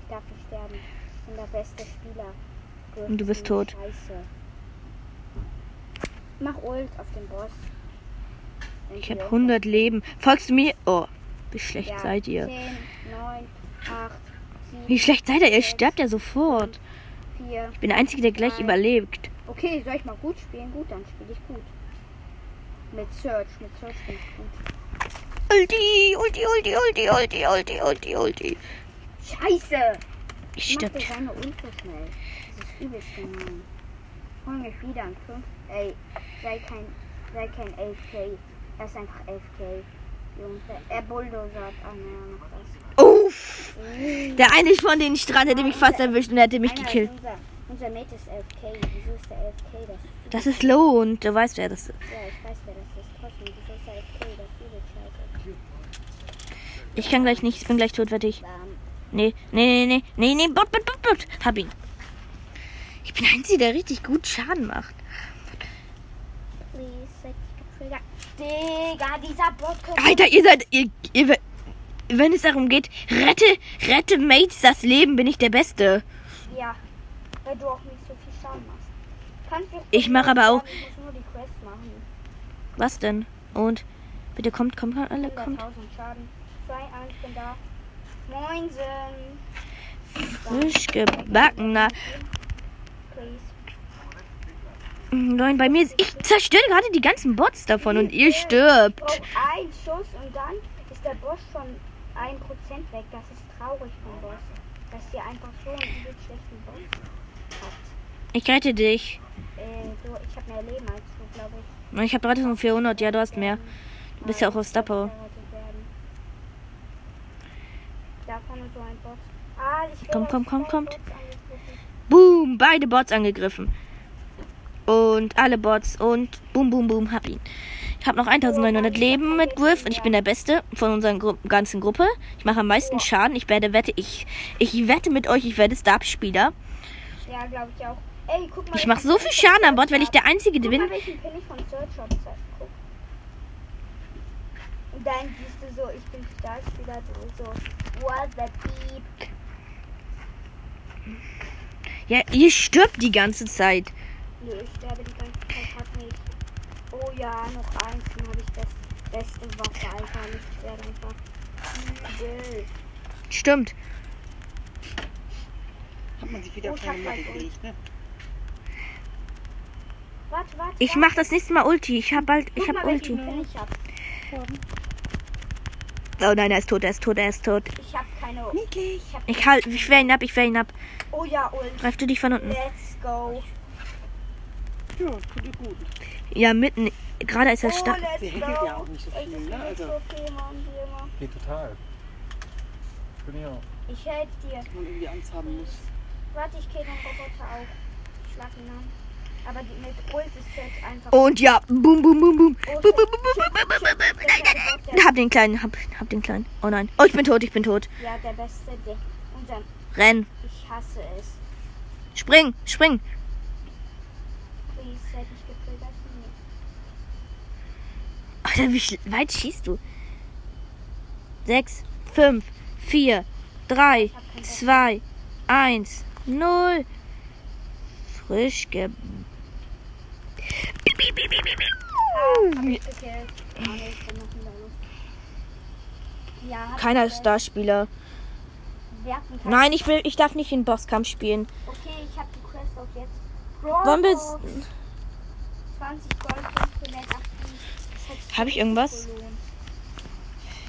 Ich 0.03 0.09
darf 0.09 0.23
nicht 0.35 0.45
sterben. 0.47 0.75
Ich 0.75 1.21
bin 1.25 1.35
der 1.35 1.57
beste 1.57 1.83
Spieler. 1.83 2.33
Griff 2.95 3.07
Und 3.09 3.17
du 3.17 3.25
bist 3.25 3.41
ist 3.41 3.47
tot. 3.47 3.71
Scheiße. 3.71 4.19
Mach 6.39 6.55
Ult 6.63 6.89
auf 6.97 7.05
den 7.15 7.27
Boss. 7.27 7.51
Wenn 8.89 8.99
Ich 8.99 9.05
habe 9.11 9.19
irgendwas- 9.21 9.31
100 9.31 9.65
Leben. 9.65 10.03
Folgst 10.19 10.49
du 10.49 10.53
mir? 10.53 10.73
Oh, 10.85 11.05
wie 11.51 11.59
schlecht 11.59 11.89
Ja, 11.89 11.99
seid 11.99 12.27
ihr? 12.27 12.47
10, 12.47 12.55
9, 13.11 13.47
8, 13.89 14.11
7, 14.71 14.87
Wie 14.87 14.99
schlecht 14.99 15.27
seid 15.27 15.41
ihr? 15.41 15.51
Ihr 15.53 15.61
sterbt 15.61 15.99
ja 15.99 16.07
sofort. 16.07 16.79
4. 17.37 17.69
Ich 17.71 17.79
bin 17.79 17.89
der 17.89 17.97
Einzige, 17.99 18.21
der 18.23 18.31
gleich 18.31 18.53
Nein. 18.53 18.63
überlebt. 18.63 19.29
Okay, 19.47 19.81
soll 19.85 19.95
ich 19.95 20.05
mal 20.05 20.15
gut 20.21 20.37
spielen? 20.39 20.71
Gut, 20.73 20.87
dann 20.89 21.03
spiele 21.05 21.31
ich 21.33 21.47
gut. 21.47 21.63
Mit 22.93 23.13
Search, 23.13 23.47
mit 23.59 23.69
Search 23.79 23.95
bin 24.05 24.15
ich 24.15 24.37
gut. 24.37 24.73
Ulti, 25.51 26.15
Ulti, 26.15 26.45
Ulti, 26.45 26.75
Ulti, 26.75 27.09
Ulti, 27.09 27.45
Ulti, 27.45 27.81
Ulti, 27.81 28.15
Ulti. 28.15 28.57
Scheiße! 29.21 29.99
Ich 30.55 30.73
stirb. 30.73 30.95
er 30.95 31.01
seine 31.01 31.31
Ult 31.33 31.55
so 31.61 31.67
schnell? 31.81 32.07
Das 32.57 32.65
ist 32.65 32.81
übelst 32.81 33.15
gemein. 33.15 33.61
Hol 34.45 34.53
mich 34.53 34.73
wieder 34.81 35.03
an 35.03 35.15
5. 35.27 35.39
Ey, 35.69 35.93
sei 36.41 36.57
kein, 36.59 36.85
sei 37.33 37.47
kein 37.47 37.67
11k. 37.75 38.37
Er 38.79 38.85
ist 38.85 38.95
einfach 38.95 39.19
11k. 39.27 39.83
Junge, 40.39 40.59
er 40.87 41.01
bulldozert. 41.01 41.73
Noch 41.83 42.47
was. 42.95 43.05
Uff. 43.05 43.75
Mm. 43.77 44.37
Der 44.37 44.53
eine 44.53 44.73
von 44.75 44.99
den 44.99 45.17
Strand 45.17 45.49
hätte 45.49 45.63
mich 45.63 45.75
fast 45.75 45.99
erwischt 45.99 46.31
und 46.31 46.37
er 46.37 46.43
hätte 46.43 46.61
mich 46.61 46.75
gekillt. 46.75 47.11
Unser, 47.11 47.37
unser 47.67 47.89
Mate 47.89 48.15
ist 48.15 48.27
11k. 48.29 48.77
Wieso 48.93 49.15
ist 49.15 49.29
der 49.29 49.37
11k? 49.37 49.87
Das 49.89 49.97
ist 49.99 50.33
Das 50.33 50.45
ist 50.45 50.63
Lohnt. 50.63 51.25
Du 51.25 51.33
weißt, 51.33 51.57
wer 51.57 51.67
das 51.67 51.81
ist. 51.81 51.89
Ja, 51.89 52.27
ich 52.27 52.49
weiß, 52.49 52.57
wer 52.65 52.73
das 52.73 53.03
ist. 53.03 53.11
Trotzdem, 53.19 53.47
wieso 53.47 53.73
ist 53.73 53.85
der 53.85 53.93
11k? 53.95 54.37
Das 54.37 54.47
ist 54.47 54.61
übel 54.61 54.81
scheiße. 54.93 55.21
Ich 57.01 57.09
kann 57.09 57.23
gleich 57.23 57.41
nicht. 57.41 57.59
Ich 57.59 57.67
bin 57.67 57.77
gleich 57.77 57.93
tot. 57.93 58.11
Ähm, 58.11 58.21
Nee, 58.21 58.31
nee, 59.11 59.33
nee, 59.51 59.85
nee, 59.87 60.03
nee, 60.17 60.35
nee, 60.35 60.47
bot, 60.49 60.71
bot, 60.71 60.85
bot, 60.85 61.01
bot. 61.01 61.25
Hab 61.43 61.57
ihn. 61.57 61.67
Ich 63.03 63.11
bin 63.11 63.23
der 63.25 63.33
Einzige, 63.33 63.57
der 63.57 63.73
richtig 63.73 64.03
gut 64.03 64.27
Schaden 64.27 64.67
macht. 64.67 64.93
Digga, 68.37 69.17
dieser 69.17 69.51
Bot. 69.57 69.77
Alter, 70.05 70.27
ihr 70.27 70.43
seid. 70.43 70.67
Ihr, 70.69 70.89
ihr, 71.13 71.35
wenn 72.09 72.33
es 72.33 72.43
darum 72.43 72.69
geht, 72.69 72.89
rette, 73.09 73.45
rette 73.87 74.19
Mates 74.19 74.61
das 74.61 74.83
Leben, 74.83 75.15
bin 75.15 75.25
ich 75.25 75.39
der 75.39 75.49
Beste. 75.49 76.03
Ja, 76.57 76.75
weil 77.43 77.55
du 77.57 77.65
auch 77.67 77.79
nicht 77.83 77.97
so 78.07 78.13
viel 78.13 78.41
Schaden 78.43 78.65
machst. 78.67 78.87
Kannst 79.49 79.73
du 79.73 79.77
Ich 79.89 80.07
mach 80.07 80.27
aber 80.27 80.49
auch- 80.51 80.63
Ich 80.65 80.95
muss 80.97 81.03
nur 81.03 81.11
die 81.13 81.23
Quest 81.33 81.63
machen. 81.65 81.91
Was 82.77 82.99
denn? 82.99 83.25
Und 83.55 83.83
bitte 84.35 84.51
kommt, 84.51 84.77
kommt, 84.77 84.97
alle, 84.97 85.09
100.000 85.29 85.35
kommt. 85.35 85.59
Schaden. 85.97 86.40
2, 86.71 86.77
1, 86.77 86.89
bin 87.21 87.35
da. 87.35 87.55
Moinsen. 88.29 89.37
Frisch 90.43 90.87
gebackener. 90.87 91.89
Nein, 95.11 95.57
bei 95.57 95.67
mir 95.67 95.83
ist. 95.83 95.93
Ich 95.99 96.17
zerstöre 96.19 96.61
gerade 96.69 96.85
die 96.95 97.01
ganzen 97.01 97.35
Bots 97.35 97.65
davon 97.65 97.97
und 97.97 98.13
ihr 98.13 98.31
stirbt. 98.31 99.01
Ein 99.01 99.67
Schuss 99.83 100.07
und 100.23 100.33
dann 100.33 100.55
ist 100.89 101.03
der 101.03 101.15
Boss 101.15 101.39
schon 101.51 101.63
1% 101.63 101.67
weg. 102.93 103.03
Das 103.11 103.23
ist 103.33 103.43
traurig 103.59 103.91
vom 104.03 104.21
Boss. 104.21 104.39
Dass 104.91 105.13
ihr 105.13 105.25
einfach 105.25 105.49
so 105.65 105.71
einen 105.71 105.81
schlechten 105.81 106.63
Boss 106.65 107.01
habt. 107.61 107.73
Ich 108.31 108.47
rette 108.47 108.73
dich. 108.73 109.19
Äh, 109.57 109.89
du, 110.05 110.15
ich 110.29 110.35
habe 110.37 110.53
mehr 110.53 110.73
Leben 110.73 110.87
als 110.87 111.03
du, 111.17 111.37
glaube 111.37 111.55
ich. 111.59 112.01
Ich 112.03 112.13
habe 112.13 112.27
3400, 112.27 113.01
ja, 113.01 113.11
du 113.11 113.19
hast 113.19 113.35
mehr. 113.35 113.57
Du 114.19 114.27
bist 114.27 114.39
ja 114.39 114.47
auch 114.47 114.55
auf 114.55 114.65
Star 114.65 114.83
Vorne 118.47 118.63
so 118.73 118.79
ein 118.79 118.97
Bot. 119.03 119.17
Ah, 119.57 119.87
ich 119.93 120.09
Komm, 120.11 120.27
komm, 120.27 120.45
komm, 120.45 120.67
kommt. 120.67 120.97
Boom, 122.09 122.57
beide 122.57 122.87
Bots 122.87 123.11
angegriffen. 123.11 123.69
Und 124.85 125.37
alle 125.37 125.57
Bots 125.57 125.95
und 125.99 126.29
boom, 126.53 126.69
boom, 126.69 126.87
boom, 126.87 127.11
hab 127.11 127.27
ihn. 127.27 127.39
Ich 127.99 128.07
habe 128.07 128.17
noch 128.17 128.25
1900 128.25 128.97
Leben 128.97 129.37
mit 129.37 129.55
Griff 129.55 129.85
und 129.85 129.91
ich 129.91 130.01
bin 130.01 130.11
der 130.11 130.23
Beste 130.23 130.63
von 130.73 130.91
unserer 130.91 131.17
Gru 131.19 131.35
ganzen 131.47 131.79
Gruppe. 131.79 132.07
Ich 132.39 132.45
mache 132.45 132.61
am 132.61 132.67
meisten 132.67 132.99
Schaden. 132.99 133.35
Ich 133.35 133.47
werde, 133.47 133.73
wette, 133.73 133.93
ich, 133.95 134.25
ich 134.57 134.87
wette 134.87 135.11
mit 135.11 135.27
euch, 135.27 135.45
ich 135.45 135.57
werde 135.59 135.75
Stab-Spieler. 135.75 136.51
Ja, 137.31 137.45
glaube 137.45 137.69
ich 137.77 137.85
auch. 137.85 137.97
Ey, 138.27 138.49
guck 138.53 138.67
mal. 138.69 138.75
Ich 138.75 138.87
mache 138.87 139.01
so 139.01 139.17
viel 139.19 139.31
Schaden 139.31 139.65
am 139.65 139.75
Bot, 139.75 139.91
weil 139.91 140.01
ich 140.01 140.09
der 140.09 140.25
Einzige 140.25 140.59
Guck 140.59 140.71
bin. 140.71 140.81
mal, 140.81 140.89
welchen 140.89 141.19
Pin 141.19 141.31
ich 141.37 141.45
von 141.45 141.57
Search 141.69 141.95
Shop. 141.95 142.09
Und 145.01 145.07
dann 145.07 145.35
siehst 145.35 145.57
du 145.59 145.81
so, 145.81 145.89
ich 145.89 146.03
bin 146.11 146.23
Starspieler, 146.39 147.01
du 147.01 147.43
so. 147.43 147.45
What 148.05 148.29
the 148.35 148.45
beep. 148.61 149.29
Ja, 152.07 152.21
ihr 152.31 152.51
stirbt 152.51 153.01
die 153.01 153.11
ganze 153.11 153.45
Zeit. 153.45 153.91
Nö, 154.43 154.51
ich 154.63 154.69
sterbe 154.77 155.03
die 155.03 155.13
ganze 155.13 155.39
Zeit 155.39 155.75
grad 155.75 155.97
nicht. 155.97 156.15
Oh 156.91 157.11
ja, 157.17 157.31
noch 157.31 157.87
eins, 157.87 158.03
dann 158.15 158.27
habe 158.27 158.37
ich 158.41 158.45
das 158.53 158.67
beste 159.11 159.59
Waffe, 159.59 159.87
Alter. 159.87 160.19
Ich 160.29 160.63
werde 160.63 160.83
einfach 160.83 161.15
übel. 162.19 162.65
Stimmt. 163.31 163.73
Hat 166.21 166.29
man 166.29 166.43
sich 166.43 166.55
wieder 166.55 166.73
Oh, 166.73 166.75
ich 166.75 166.81
gleich 166.81 167.33
gelegt, 167.33 167.63
ne? 167.63 167.73
Warte, 170.29 170.57
warte. 170.59 170.75
Ich 170.77 170.95
mach 170.95 171.15
das 171.15 171.31
nächste 171.31 171.53
Mal 171.53 171.65
Ulti. 171.65 171.97
Ich 171.97 172.13
hab 172.13 172.27
bald, 172.27 172.49
ich 172.49 172.65
Guck 172.67 172.67
hab 172.67 172.85
mal, 172.85 172.93
Ulti. 172.93 173.13
ich 173.13 173.57
hab. 173.57 173.67
Oh 176.23 176.33
nein, 176.35 176.51
er 176.51 176.59
ist 176.59 176.69
tot, 176.69 176.83
er 176.83 176.91
ist 176.91 177.01
tot, 177.03 177.17
er 177.17 177.29
ist 177.29 177.43
tot. 177.43 177.63
Ich 177.79 177.95
hab 177.95 178.05
keine. 178.19 178.45
Niedlich. 178.53 179.01
Ich 179.07 179.13
hab 179.15 179.23
Ich 179.27 179.45
halt, 179.45 179.65
ich 179.67 179.89
wehr 179.89 179.99
ihn 180.01 180.11
ab, 180.11 180.21
ich 180.21 180.35
wehr 180.35 180.45
ihn 180.45 180.57
ab. 180.57 180.67
Oh 181.11 181.25
ja, 181.25 181.47
und 181.47 181.77
Greif 181.79 181.97
du 181.97 182.05
dich 182.05 182.19
von 182.19 182.33
unten. 182.33 182.49
let's 182.49 182.97
go. 183.01 183.41
Ja, 184.99 185.09
tut 185.11 185.45
ihr 185.45 185.51
gut. 185.67 185.77
Ja, 186.35 186.53
mitten. 186.53 186.91
Gerade 187.19 187.51
ist 187.51 187.63
er 187.63 187.69
Oh, 187.71 187.77
stark. 187.77 187.97
Der 187.99 188.29
go. 188.29 188.35
häkelt 188.37 188.41
ja 188.65 188.75
auch 188.77 188.87
nicht 188.87 189.03
so 189.05 189.11
viel, 189.11 189.27
ne? 189.29 189.37
ist 189.47 189.53
Also- 189.81 189.83
so 189.87 190.15
viel, 190.15 190.31
Mann, 190.33 190.55
hier 190.71 190.83
immer. 190.83 191.09
Geht 191.19 191.33
total. 191.33 191.75
Bin 193.25 193.39
ich 193.39 193.45
auch. 193.45 193.61
Ich 193.87 194.05
helf 194.05 194.29
dir. 194.43 194.57
Dass 194.57 194.73
man 194.73 194.85
irgendwie 194.85 195.07
Angst 195.07 195.33
haben 195.33 195.57
muss. 195.57 195.69
Warte, 196.33 196.57
ich 196.59 196.69
kill 196.71 196.81
den 196.81 196.93
Roboter 196.93 197.43
auch. 197.43 197.65
Ich 198.27 198.33
schlag 198.35 198.49
ihn 198.57 198.69
an. 198.69 199.00
Aber 199.47 199.61
die, 199.63 199.73
mit 199.81 200.13
Ult 200.13 200.25
ist 200.27 200.47
jetzt 200.55 200.83
einfach. 200.83 201.11
Und 201.11 201.39
ja, 201.39 201.59
boom, 201.67 202.01
boom, 202.01 202.19
boom, 202.19 202.37
boom. 202.37 202.37
Boom, 202.37 202.55
Oh, 202.75 202.81
boom, 202.81 202.93
boom, 202.95 203.07
boom, 203.11 203.33
boom, 203.35 203.53
boom, 203.53 203.67
boom, 203.67 203.97
boom. 203.97 203.97
der 203.99 204.27
Nein, 204.27 204.41
nein, 204.43 204.79
nein. 204.95 205.05
Hab 205.05 205.15
den 205.15 205.29
kleinen, 205.29 205.61
hab, 205.63 205.71
hab 205.99 206.09
den 206.09 206.21
kleinen. 206.21 206.45
Oh 206.61 206.69
nein. 206.69 206.89
Oh, 206.97 207.03
ich 207.03 207.13
bin 207.13 207.25
tot, 207.25 207.43
ich 207.43 207.51
bin 207.51 207.63
tot. 207.63 207.89
Ja, 208.03 208.17
der 208.17 208.33
beste. 208.33 208.71
Unser. 209.39 209.61
Renn. 209.95 210.25
Ich 210.45 210.69
hasse 210.69 211.01
es. 211.17 211.33
Spring, 212.19 212.53
spring. 212.65 212.99
Please, 214.75 214.99
hätte 215.13 215.27
ich 215.35 215.47
getriggert. 215.47 215.91
Alter, 218.43 218.73
wie 218.73 219.11
weit 219.11 219.31
schießt 219.31 219.67
du? 219.67 219.79
Sechs, 221.45 221.83
fünf, 222.13 222.43
vier, 222.77 223.25
drei, 223.67 224.11
zwei, 224.43 225.01
eins, 225.47 226.03
null. 226.25 226.85
Frisch 228.27 228.69
ge... 228.69 228.89
Keiner 236.77 237.05
ist 237.05 237.23
hatten 239.15 239.39
keinen- 239.39 239.51
Nein, 239.51 239.71
ich 239.73 239.85
will, 239.87 240.01
ich 240.03 240.15
darf 240.15 240.35
nicht 240.35 240.51
den 240.51 240.63
Bosskampf 240.65 241.07
spielen. 241.07 241.47
Okay, 241.67 241.89
ich 242.11 242.17
habe 242.17 242.27
die 242.35 242.41
Quest 242.51 242.77
auch 242.77 242.99
jetzt. 242.99 243.85
Wollen 243.85 244.03
wir 244.03 244.09
jetzt- 244.11 244.31
Bro, 244.31 244.39
20 245.77 246.19
Gold, 246.19 246.35
580. 246.83 247.29
Das 247.93 248.09
hat 248.09 248.27
sich 248.27 248.37
Hab 248.37 248.47
ich 248.47 248.57
irgendwas? 248.57 249.07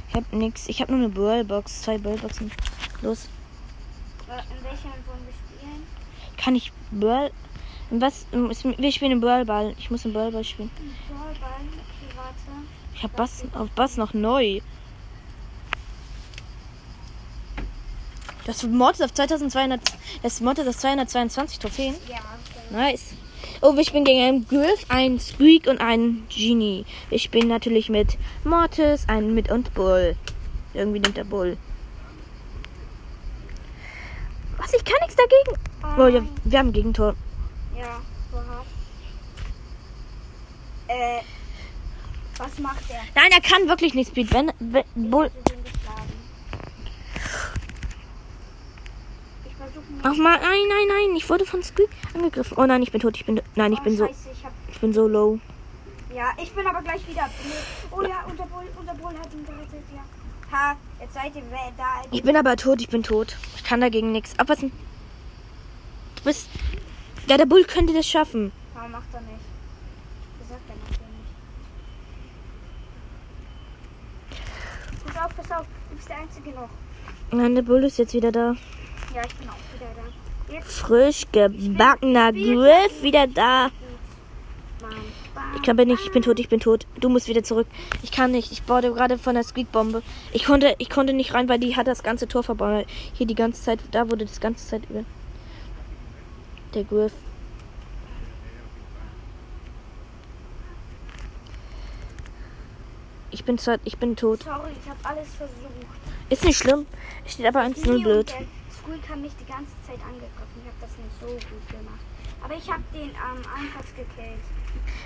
Ich 0.09 0.15
hab 0.15 0.33
nix. 0.33 0.69
Ich 0.69 0.81
hab 0.83 0.91
nur 0.91 0.99
eine 0.99 1.09
Brawlbox, 1.09 1.83
zwei 1.83 1.97
Brawlboxen. 1.99 2.53
Los. 3.01 3.29
Äh, 4.29 4.33
In 4.33 4.65
welcher 4.65 4.89
wollen 5.07 5.27
wir 5.27 5.59
spielen? 5.59 5.87
Kann 6.37 6.55
ich 6.55 6.73
Brawl... 6.91 7.31
Was? 7.91 8.27
Wir 8.31 8.93
spielen 8.93 9.13
einen 9.13 9.21
Brawlball. 9.21 9.75
Ich 9.79 9.91
muss 9.91 10.05
einen 10.05 10.15
Brawlball 10.15 10.45
spielen. 10.45 10.71
Brawlball. 11.09 11.33
Okay, 11.35 12.17
warte. 12.17 12.67
Ich 12.95 13.03
hab 13.03 13.17
Bass 13.17 13.45
auf 13.55 13.71
Bass 13.71 13.97
noch 13.97 14.15
neu. 14.15 14.61
Das 18.45 18.63
Mod 18.65 18.95
ist 18.95 19.03
auf 19.03 19.13
2200. 19.15 19.81
Das 20.23 20.41
Mod 20.41 20.59
ist 20.59 20.69
auf 20.69 20.77
222 20.77 21.59
Trophäen. 21.59 21.95
Ja, 22.09 22.19
genau. 22.69 22.83
Nice. 22.83 23.15
Oh, 23.61 23.75
ich 23.79 23.93
bin 23.93 24.05
gegen 24.05 24.21
einen 24.21 24.49
Griff, 24.49 24.87
einen 24.89 25.21
Squeak 25.21 25.69
und 25.69 25.81
einen 25.81 26.27
Genie. 26.29 26.85
Ich 27.11 27.31
bin 27.31 27.47
natürlich 27.47 27.89
mit 27.89 28.19
Mortis, 28.45 29.09
einen 29.09 29.35
mit 29.35 29.51
und 29.51 29.73
Bull. 29.75 30.17
Irgendwie 30.75 30.99
nimmt 30.99 31.17
der 31.17 31.25
Bull. 31.25 31.57
Was? 34.59 34.73
Ich 34.75 34.85
kann 34.85 34.97
nichts 35.01 35.17
dagegen. 35.17 35.61
Oh 35.99 36.09
ja, 36.09 36.25
wir 36.45 36.59
haben 36.59 36.73
Gegentor. 36.73 37.15
Ja, 37.79 38.01
so 38.31 38.37
hart. 38.39 38.67
Äh, 40.89 41.21
was 42.39 42.59
macht 42.59 42.89
der? 42.91 43.01
Nein, 43.15 43.31
er 43.33 43.41
kann 43.41 43.69
wirklich 43.69 43.95
nichts. 43.95 44.11
Speed. 44.11 44.33
Wenn, 44.33 44.53
wenn 44.59 45.11
Bull. 45.11 45.25
hätte 45.27 45.55
den 45.55 45.65
geschlagen. 45.65 46.13
Ich 49.47 49.55
versuche 49.57 49.85
Ach 50.03 50.17
mal, 50.17 50.39
nein, 50.39 50.61
nein, 50.69 50.89
nein. 50.89 51.17
Ich 51.17 51.29
wurde 51.31 51.47
von 51.47 51.63
Squeak 51.63 51.91
angegriffen. 52.15 52.57
Oh 52.59 52.67
nein, 52.67 52.83
ich 52.83 52.93
bin 52.93 53.01
tot. 53.01 53.17
Ich 53.17 53.25
bin. 53.27 53.41
Nein, 53.55 53.73
ich 53.73 53.81
bin 53.81 53.97
so. 53.97 54.07
Scheiße, 54.07 54.31
ich 54.33 54.45
hab, 54.45 54.53
Ich 54.69 54.81
bin 54.81 54.93
so 54.93 55.07
low. 55.07 55.39
ja, 56.15 56.31
ich 56.43 56.53
bin 56.53 56.67
aber 56.67 56.83
gleich 56.83 57.07
wieder. 57.09 57.29
Oh 57.91 58.03
ja, 58.03 58.25
unser 58.29 58.45
Bull, 58.47 58.65
unser 58.79 58.95
Bull 58.95 59.13
hat 59.19 59.33
ihn 59.33 59.47
gerettet, 59.47 59.85
ja. 59.95 60.03
Ha, 60.57 60.77
jetzt 61.01 61.15
seid 61.15 61.35
ihr 61.35 61.43
da. 61.77 62.03
Ich 62.11 62.23
bin 62.23 62.37
aber 62.37 62.57
tot. 62.57 62.81
Ich 62.81 62.89
bin 62.89 63.03
tot. 63.03 63.37
Ich 63.57 63.65
kann 63.65 63.81
dagegen 63.81 64.13
nichts. 64.13 64.39
Abpassen. 64.39 64.71
Du 66.17 66.25
bist. 66.25 66.49
Ja, 67.29 67.37
der 67.37 67.47
Bull 67.47 67.65
könnte 67.65 67.93
das 67.95 68.07
schaffen. 68.07 68.53
Warum 68.75 68.93
macht 68.93 69.05
er 69.13 69.21
nicht? 69.21 69.41
Gesagt, 70.41 70.61
er 70.69 70.77
macht 70.77 71.01
er 71.01 71.09
nicht. 74.29 75.07
Pass 75.07 75.25
auf, 75.25 75.37
pass 75.37 75.51
auf. 75.61 75.67
Du 75.91 75.97
bist 75.97 76.09
der 76.09 76.19
Einzige 76.19 76.51
noch. 76.51 76.69
Nein, 77.31 77.55
der 77.55 77.63
Bull 77.63 77.85
ist 77.85 77.99
jetzt 77.99 78.13
wieder 78.13 78.33
da. 78.33 78.57
Ja, 79.15 79.23
ich 79.27 79.35
bin 79.37 79.49
auch 79.49 79.55
wieder 79.75 79.87
da. 79.97 80.03
Jetzt 80.53 80.81
Frisch 80.81 81.25
gebackener 81.33 82.33
Griff 82.33 83.03
wieder 83.03 83.27
da. 83.27 83.71
Ich 85.55 85.63
kann 85.63 85.77
bin 85.77 85.89
nicht, 85.89 86.05
ich 86.05 86.13
bin 86.13 86.23
tot, 86.23 86.41
ich 86.41 86.49
bin 86.49 86.61
tot. 86.61 86.87
Du 86.99 87.09
musst 87.09 87.29
wieder 87.29 87.43
zurück. 87.43 87.67
Ich 88.03 88.11
kann 88.11 88.33
nicht. 88.33 88.53
Ich 88.53 88.69
wurde 88.69 88.93
gerade 88.93 89.17
von 89.17 89.35
der 89.35 89.45
Squeak-Bombe. 89.45 90.03
Ich 90.33 90.45
konnte, 90.45 90.75
ich 90.79 90.91
konnte 90.91 91.13
nicht 91.13 91.35
rein, 91.35 91.49
weil 91.49 91.59
die 91.59 91.77
hat 91.77 91.87
das 91.87 92.03
ganze 92.03 92.27
Tor 92.27 92.43
verbaut. 92.43 92.87
Hier 93.13 93.27
die 93.27 93.35
ganze 93.35 93.63
Zeit, 93.63 93.79
da 93.93 94.11
wurde 94.11 94.25
das 94.25 94.41
ganze 94.41 94.67
Zeit 94.67 94.83
über. 94.91 95.05
Der 96.75 96.85
Griff. 96.85 97.13
Ich 103.31 103.45
bin 103.45 103.59
zwar, 103.59 103.79
ich 103.85 103.99
bin 103.99 104.15
tot. 104.17 104.43
Sorry, 104.43 104.71
ich 104.81 104.89
habe 104.89 104.99
alles 105.05 105.29
versucht. 105.35 105.57
Ist 106.31 106.45
nicht 106.45 106.59
schlimm. 106.59 106.87
Steht 107.27 107.47
aber 107.47 107.61
1-0 107.61 107.83
Billy 107.83 108.03
blöd. 108.03 108.29
Squeak 108.29 109.09
haben 109.09 109.23
mich 109.23 109.33
die 109.41 109.47
ganze 109.47 109.73
Zeit 109.87 110.01
angegriffen. 110.03 110.61
Ich 110.61 110.67
habe 110.67 110.77
das 110.81 110.91
nicht 110.97 111.21
so 111.21 111.27
gut 111.27 111.69
gemacht. 111.69 112.01
Aber 112.43 112.55
ich 112.55 112.71
habe 112.71 112.83
den 112.93 113.11
am 113.17 113.39
Anfang 113.39 113.85
gekillt. 113.97 114.41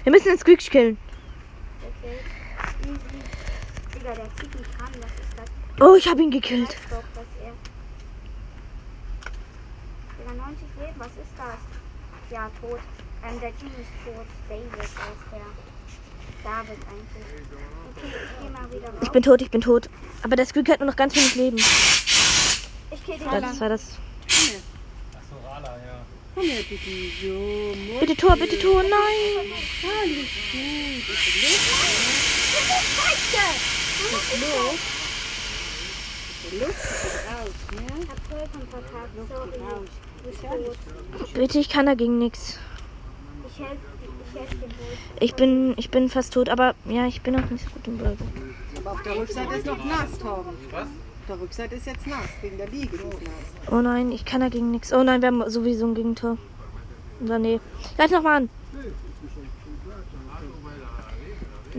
Wir 0.03 0.13
müssen 0.13 0.29
den 0.29 0.39
Squeak 0.39 0.59
killen. 0.61 0.99
Okay. 1.83 2.19
Digga, 3.95 4.15
der 4.15 4.37
zieht 4.37 4.55
mich 4.55 4.69
ran. 4.81 4.91
Was 5.01 5.11
ist 5.11 5.37
das? 5.37 5.51
Oh, 5.81 5.95
ich 5.95 6.09
habe 6.09 6.23
ihn 6.23 6.31
gekillt. 6.31 6.69
weiß 6.69 6.77
doch, 6.91 7.05
dass 7.15 7.27
er. 7.45 7.53
Digga, 10.19 10.36
90 10.47 10.63
Leben, 10.79 10.95
was 10.99 11.09
ist 11.09 11.35
das? 11.37 11.59
Ja, 12.31 12.49
tot. 12.61 12.79
Ähm, 13.27 13.41
der 13.41 13.51
Team 13.59 13.71
ist 13.81 13.91
tot. 14.05 14.27
David 14.49 14.85
ist 14.85 14.95
der. 15.33 15.41
David 16.45 16.79
eigentlich. 16.87 17.27
Okay, 17.97 18.15
ich 18.15 18.31
geh 18.41 18.51
mal 18.51 18.71
wieder 18.71 18.89
raus. 18.89 19.01
Ich 19.03 19.11
bin 19.11 19.23
tot, 19.23 19.43
ich 19.43 19.51
bin 19.51 19.61
tot. 19.61 19.91
Aber 20.23 20.37
der 20.37 20.47
Squeak 20.47 20.69
hat 20.69 20.79
nur 20.79 20.89
noch 20.89 20.97
ganz 20.97 21.17
wenig 21.17 21.35
Leben. 21.35 21.57
Ich 21.57 23.05
kill 23.05 23.19
den 23.19 23.29
Das 23.29 23.61
war 23.61 23.69
das. 23.71 23.99
Achso, 24.23 25.37
Rala, 25.45 25.77
ja. 25.85 26.05
Bitte. 28.01 28.17
Tor, 28.17 28.37
bitte 28.37 28.59
Tor, 28.61 28.83
nein. 28.83 29.53
Alles 29.83 30.31
gut. 30.53 31.17
Scheiße! 33.33 33.77
Der 36.49 36.59
Luft 36.61 36.79
ist 36.79 37.19
raus, 37.27 37.57
ne? 37.73 38.03
Ich 38.03 38.09
hab 38.09 38.21
Vollkommen 38.29 38.69
verkackt. 38.69 39.15
Sorry. 39.29 39.59
Raus. 39.59 39.89
Bitte, 41.35 41.59
ich 41.59 41.69
kann 41.69 41.87
dagegen 41.87 42.19
nichts. 42.19 42.59
Ich 43.49 43.59
helfe 43.59 43.77
helf 44.37 44.51
dem. 44.51 44.71
Ich 45.21 45.35
bin, 45.35 45.75
ich 45.77 45.91
bin 45.91 46.09
fast 46.09 46.35
tot, 46.35 46.49
aber 46.49 46.75
ja, 46.85 47.07
ich 47.07 47.23
bin 47.23 47.37
auch 47.37 47.51
nicht 47.51 47.65
so 47.65 47.71
gut 47.71 47.87
im 47.87 47.99
Ball. 47.99 48.17
Aber 48.79 48.93
auf 48.93 49.03
der 49.03 49.17
Rückseite 49.17 49.55
ist 49.55 49.67
noch 49.67 49.85
nass, 49.85 50.19
Torben. 50.19 50.53
Was? 50.71 50.89
Der 51.29 51.41
Rückseite 51.41 51.75
ist 51.75 51.87
jetzt 51.87 52.07
nass, 52.07 52.29
wegen 52.41 52.57
der 52.57 52.69
Liege, 52.69 52.97
ist 52.97 53.05
nass. 53.05 53.73
Oh 53.73 53.81
nein, 53.81 54.13
ich 54.13 54.25
kann 54.25 54.41
dagegen 54.41 54.71
nichts. 54.71 54.93
Oh 54.93 55.03
nein, 55.03 55.23
wir 55.23 55.29
haben 55.29 55.51
sowieso 55.51 55.87
ein 55.87 55.95
Gegentor. 55.95 56.39
Oder 57.25 57.39
nee. 57.39 57.61
Greif 57.97 58.11
noch 58.11 58.23
mal 58.23 58.37
an. 58.37 58.51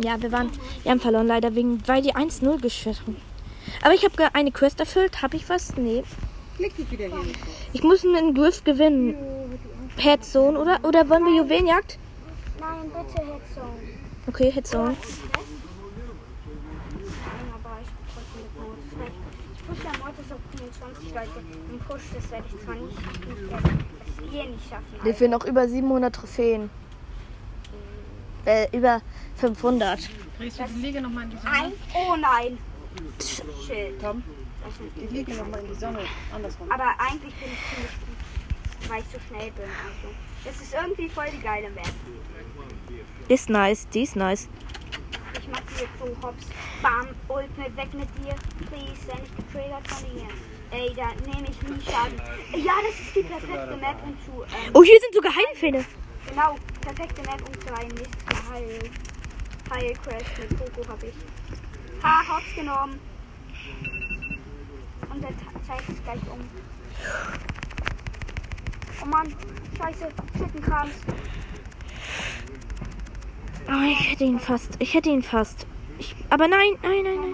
Ja, 0.01 0.21
wir 0.21 0.31
waren. 0.31 0.51
Wir 0.83 0.91
haben 0.91 0.99
verloren 0.99 1.27
leider 1.27 1.55
wegen, 1.55 1.81
weil 1.87 2.01
die 2.01 2.13
1-0 2.13 2.61
geschossen 2.61 3.01
haben. 3.07 3.17
Aber 3.83 3.93
ich 3.93 4.03
habe 4.03 4.35
eine 4.35 4.51
Quest 4.51 4.79
erfüllt. 4.79 5.21
Habe 5.21 5.37
ich 5.37 5.49
was? 5.49 5.75
Nee. 5.75 6.03
Ich 7.73 7.83
muss 7.83 8.03
einen 8.03 8.33
Griff 8.33 8.63
gewinnen. 8.63 9.15
Headzone, 9.97 10.59
oder? 10.59 10.79
Oder 10.83 11.09
wollen 11.09 11.25
wir 11.25 11.35
Juwelenjagd? 11.43 11.97
Nein, 12.59 12.91
bitte 12.91 13.21
Headzone. 13.21 13.79
Okay, 14.27 14.51
Headzone. 14.51 14.89
Nein, 14.89 14.97
aber 17.53 17.77
ich 17.81 17.89
trotzdem 18.13 18.41
mit 18.43 18.53
Mortis. 18.59 18.93
Ich 19.55 19.61
push 19.67 19.83
ja 19.83 19.91
Mortis 19.99 20.31
auf 20.31 20.39
25 20.57 21.13
Leute. 21.13 21.39
Und 21.71 21.87
Push, 21.87 22.01
das 22.13 22.31
werde 22.31 22.45
ich 22.47 22.63
zwar 22.63 22.75
nicht, 22.75 22.97
nicht 23.27 23.51
werden. 23.51 23.85
Das 24.05 24.29
hier 24.31 24.45
nicht 24.45 24.69
schaffen. 24.69 24.85
Wir 25.03 25.13
fehlen 25.13 25.31
noch 25.31 25.45
über 25.45 25.67
700 25.67 26.15
Trophäen. 26.15 26.69
Äh, 28.45 28.67
über 28.75 29.01
500. 29.35 29.99
Drehst 30.37 30.59
du 30.59 30.63
die 30.75 30.81
Liege 30.81 31.01
nochmal 31.01 31.25
in 31.25 31.31
die 31.31 31.37
Sonne? 31.37 31.51
Ein, 31.51 31.73
oh 31.95 32.15
nein. 32.15 32.57
Shit. 33.19 33.99
Komm, 34.01 34.23
die 34.95 35.07
Liege 35.15 35.33
nochmal 35.33 35.59
in 35.61 35.67
die 35.67 35.79
Sonne. 35.79 35.99
Andersrum. 36.33 36.71
Aber 36.71 36.93
eigentlich 36.99 37.33
bin 37.35 37.49
ich 37.51 37.59
ziemlich 37.69 37.91
gut, 38.01 38.89
weil 38.89 39.01
ich 39.01 39.07
so 39.11 39.19
schnell 39.27 39.51
bin. 39.51 39.65
Also, 39.65 40.13
das 40.45 40.61
ist 40.61 40.73
irgendwie 40.73 41.09
voll 41.09 41.27
die 41.31 41.41
geile 41.41 41.69
Map. 41.71 41.89
Die 43.29 43.33
ist 43.33 43.49
nice, 43.49 43.87
die 43.89 44.03
ist 44.03 44.15
nice. 44.15 44.47
Ich 45.39 45.47
mach 45.49 45.61
die 45.61 45.81
jetzt 45.81 45.97
so 45.99 46.27
hops. 46.27 46.45
Bam, 46.81 47.07
Ult 47.29 47.57
mit 47.57 47.75
weg 47.77 47.93
mit 47.93 48.07
dir. 48.17 48.35
Please, 48.67 49.01
sei 49.07 49.19
nicht 49.19 49.35
getriggert 49.37 49.87
von 49.87 50.03
dir. 50.11 50.27
Ey, 50.71 50.93
da 50.95 51.07
nehme 51.25 51.47
ich 51.49 51.61
nie 51.61 51.81
Schaden. 51.81 52.19
Ja, 52.53 52.73
das 52.85 52.99
ist 52.99 53.15
die 53.15 53.23
perfekte 53.23 53.77
Map, 53.77 53.95
um 54.03 54.17
zu. 54.25 54.43
Ähm, 54.43 54.71
Oh, 54.73 54.83
hier 54.83 54.99
sind 54.99 55.13
sogar 55.13 55.31
Heilfälle. 55.33 55.85
Genau, 56.27 56.57
perfekte 56.81 57.21
Map, 57.21 57.41
um 57.47 57.53
zu 57.61 57.73
ein 57.73 57.87
nächstes 57.87 58.25
Mal 58.25 58.53
Heil. 58.53 58.79
Heil 59.69 59.93
Crash 60.03 60.37
mit 60.39 60.49
Coco 60.59 60.87
hab 60.89 61.03
ich. 61.03 61.13
Ha, 62.03 62.23
hops 62.35 62.55
genommen. 62.55 62.99
Und 65.17 65.23
der 65.23 65.31
zeigt 65.65 65.89
es 65.89 66.03
gleich 66.03 66.21
um. 66.31 66.39
Oh 69.01 69.05
Mann, 69.07 69.33
scheiße, 69.75 70.09
Schittenkrams. 70.37 70.91
Oh, 73.67 73.83
ich 73.89 74.11
hätte 74.11 74.25
ihn 74.25 74.39
fast. 74.39 74.75
Ich 74.77 74.93
hätte 74.93 75.09
ihn 75.09 75.23
fast. 75.23 75.65
Ich, 75.97 76.15
aber 76.29 76.47
nein, 76.47 76.69
nein, 76.83 77.03
nein, 77.03 77.17
nein. 77.19 77.33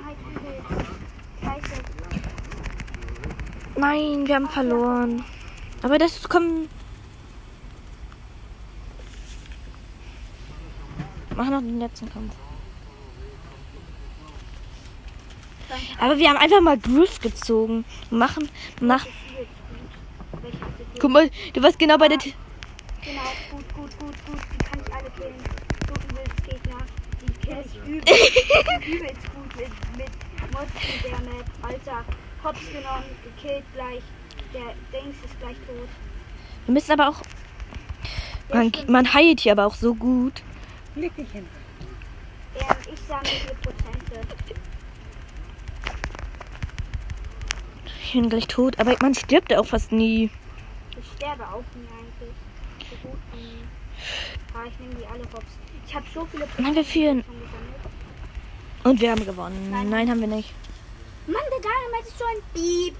Nein, 3.76 4.28
wir 4.28 4.36
haben 4.36 4.48
verloren. 4.48 5.26
Aber 5.82 5.98
das 5.98 6.24
kommt. 6.30 6.70
Mach 11.36 11.50
noch 11.50 11.60
den 11.60 11.80
letzten 11.80 12.10
Kampf. 12.10 12.34
Aber 16.04 16.18
wir 16.18 16.30
haben 16.30 16.36
einfach 16.36 16.60
mal 16.60 16.78
Griff 16.78 17.22
gezogen. 17.22 17.86
Machen, 18.10 18.50
du 18.78 18.98
Guck 21.00 21.10
mal, 21.10 21.32
du 21.54 21.64
warst 21.64 21.80
genau 21.80 21.98
bei 21.98 22.10
der. 22.10 22.18
T 22.18 22.34
Genau, 23.06 23.22
gut, 23.50 23.74
gut, 23.74 24.00
gut, 24.00 24.26
gut. 24.26 24.42
Die 24.52 24.66
kann 24.66 24.82
ich 24.86 24.94
alle 24.94 25.10
killen. 25.12 25.40
So 25.88 25.94
übelst 26.10 26.44
Gegner. 26.44 26.82
Die 27.22 27.32
kill 27.48 27.64
ich 27.64 27.76
übelst, 27.88 28.86
übelst 28.86 29.34
gut 29.34 29.56
mit, 29.56 29.98
mit 29.98 30.12
Mods 30.52 30.74
in 30.94 31.10
der 31.10 31.20
Map. 31.22 31.46
Alter, 31.62 32.04
Hops 32.44 32.68
genommen, 32.68 33.06
gekillt 33.24 33.64
gleich. 33.74 34.04
Der 34.54 34.76
Dings 34.92 35.16
ist 35.24 35.40
gleich 35.40 35.56
tot. 35.56 35.88
Wir 36.66 36.74
müssen 36.74 36.92
aber 36.92 37.08
auch. 37.12 37.22
Man, 38.54 38.74
man 38.88 39.14
heilt 39.14 39.40
hier 39.40 39.54
aber 39.54 39.68
auch 39.68 39.76
so 39.76 39.96
gut. 39.96 40.44
Hin. 40.96 41.14
Ähm, 41.34 41.46
ich 42.92 43.00
sammle 43.08 43.30
hier 43.30 43.56
Prozente. 43.56 44.20
Ich 48.14 48.20
bin 48.22 48.30
gleich 48.30 48.46
tot, 48.46 48.78
aber 48.78 48.96
man 49.02 49.16
stirbt 49.16 49.52
auch 49.56 49.66
fast 49.66 49.92
nie. 49.92 50.30
Ich 51.00 51.12
sterbe 51.16 51.48
auch 51.48 51.64
nie 51.74 51.88
eigentlich. 51.98 52.36
So 52.88 53.08
gut 53.08 53.18
nie. 53.34 53.64
Ah, 54.54 54.68
ich 54.68 54.80
nehme 54.80 54.94
die 54.94 55.08
alle 55.08 55.24
Hops. 55.34 55.58
Ich 55.88 55.96
habe 55.96 56.06
so 56.14 56.28
viele 56.32 56.48
Nein, 56.60 56.76
wir 56.76 56.86
führen. 56.86 57.24
Und 58.84 59.02
wir 59.02 59.10
haben 59.10 59.26
gewonnen. 59.26 59.72
Nein, 59.72 60.12
haben 60.12 60.20
wir 60.20 60.28
nicht. 60.28 60.54
Mann, 61.26 61.42
der 61.54 61.60
Dynamite 61.62 62.08
ist 62.08 62.20
so 62.20 62.26
ein 62.26 62.44
Piep. 62.54 62.96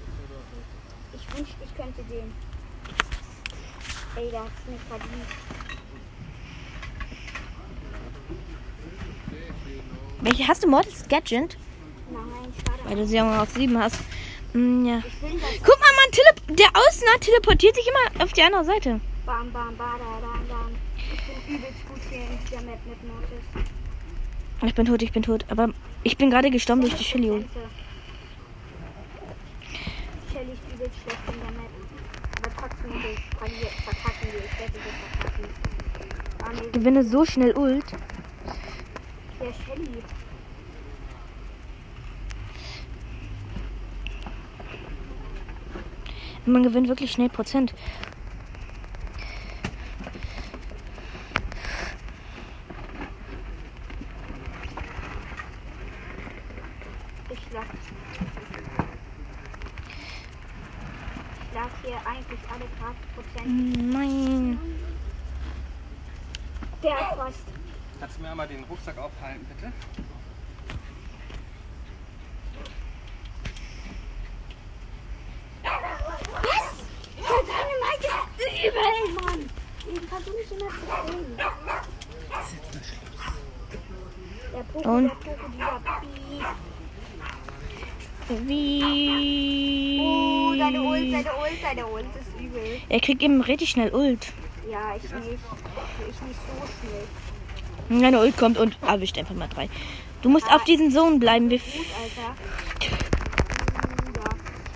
Ich 1.14 1.38
wünschte, 1.38 1.56
ich 1.64 1.76
könnte 1.76 2.02
den. 2.02 2.32
Ey, 4.16 4.30
der 4.32 4.40
hat's 4.40 4.66
nicht 4.66 4.82
verdient. 4.88 5.28
Welche 10.22 10.48
hast 10.48 10.64
du 10.64 10.68
Mortis 10.68 11.06
Gadget? 11.08 11.56
Nein, 12.10 12.52
schade. 12.66 12.80
Weil 12.84 12.96
du 12.96 13.06
sie 13.06 13.14
ja 13.14 13.42
auf 13.42 13.50
7 13.50 13.78
hast. 13.78 14.00
Hm, 14.54 14.86
ja. 14.86 15.02
Das. 15.02 15.12
Guck 15.62 15.80
mal, 15.80 15.92
man 16.00 16.10
tele 16.12 16.56
der 16.56 16.68
Außener 16.74 17.18
teleportiert 17.20 17.74
sich 17.74 17.86
immer 17.88 18.24
auf 18.24 18.32
die 18.32 18.42
andere 18.42 18.64
Seite. 18.64 19.00
Bam, 19.26 19.52
bam, 19.52 19.76
bada, 19.76 20.20
bam. 20.48 20.70
Ich 20.96 21.44
bin 21.44 21.56
übelst 21.56 21.88
gut 21.88 22.00
hier 22.08 22.20
in 22.20 22.38
dieser 22.44 22.62
Map 22.62 22.78
mit 22.86 23.02
Mortis. 23.04 23.44
Ich 24.64 24.74
bin 24.74 24.86
tot, 24.86 25.02
ich 25.02 25.12
bin 25.12 25.22
tot. 25.24 25.44
Aber 25.48 25.70
ich 26.04 26.16
bin 26.16 26.30
gerade 26.30 26.50
gestorben 26.50 26.82
durch 26.82 26.94
die 26.94 27.02
Shelly. 27.04 27.44
Shelly 30.32 30.52
ist 30.52 30.62
übelst 30.72 30.96
schlecht 31.02 31.18
in 31.26 31.40
der 31.40 31.50
Map. 31.50 31.70
Aber 32.38 32.50
trotzdem 32.56 32.92
will 33.02 33.10
ich 33.12 33.82
verkacken. 33.82 34.28
Ich 34.28 34.60
werde 34.60 34.74
wir 34.74 34.92
verkacken. 35.18 35.48
Ah, 36.44 36.70
Gewinne 36.72 37.02
so 37.02 37.24
schnell 37.24 37.56
Ult. 37.56 37.86
der 39.40 39.52
Shelly. 39.52 40.02
Man 46.46 46.62
gewinnt 46.62 46.88
wirklich 46.88 47.10
schnell 47.10 47.30
Prozent. 47.30 47.74
Ich 57.30 57.38
schlag 57.50 57.64
hier 61.82 61.96
eigentlich 62.06 62.40
alle 62.52 62.66
Grad 62.78 62.96
Prozent. 63.14 63.92
Nein. 63.92 64.58
Der 66.82 66.94
hat 66.94 67.16
fast. 67.16 67.40
Kannst 68.00 68.18
du 68.18 68.22
mir 68.22 68.30
einmal 68.30 68.48
den 68.48 68.64
Rucksack 68.64 68.98
aufhalten, 68.98 69.46
bitte? 69.46 69.72
Der 77.16 77.42
Dynamite 77.42 78.12
ist 78.38 78.58
übel, 78.64 79.04
Mann. 79.24 79.40
Du 80.24 80.30
nicht 80.30 80.52
immer. 80.52 80.70
Der 84.52 84.62
Poko, 84.72 84.88
Und? 84.88 85.04
der 85.04 85.14
Poko, 85.14 85.48
dieser 85.52 85.80
Piep. 86.00 86.46
Wie. 88.46 89.98
Oh, 90.00 90.54
deine 90.56 90.82
Ult, 90.82 91.12
deine 91.12 91.32
Ult, 91.34 91.62
deine 91.62 91.86
Ult 91.86 92.06
ist 92.18 92.40
übel. 92.40 92.80
Er 92.88 93.00
kriegt 93.00 93.22
eben 93.22 93.40
richtig 93.40 93.70
schnell 93.70 93.92
Ult. 93.92 94.32
Ja, 94.70 94.94
ich 94.96 95.02
nicht. 95.02 95.12
Ich 95.12 96.22
nicht 96.22 96.40
so 96.46 96.66
schnell. 96.80 98.00
Meine 98.00 98.20
Ult 98.20 98.36
kommt 98.38 98.56
und 98.56 98.78
erwischt 98.82 99.18
einfach 99.18 99.34
mal 99.34 99.48
drei. 99.48 99.68
Du 100.22 100.28
musst 100.28 100.50
auf 100.50 100.64
diesen 100.64 100.90
Sohn 100.90 101.18
bleiben. 101.18 101.50
Wir 101.50 101.58
Gut, 101.58 101.86
Alter. 102.00 102.36
Ja, 102.80 104.30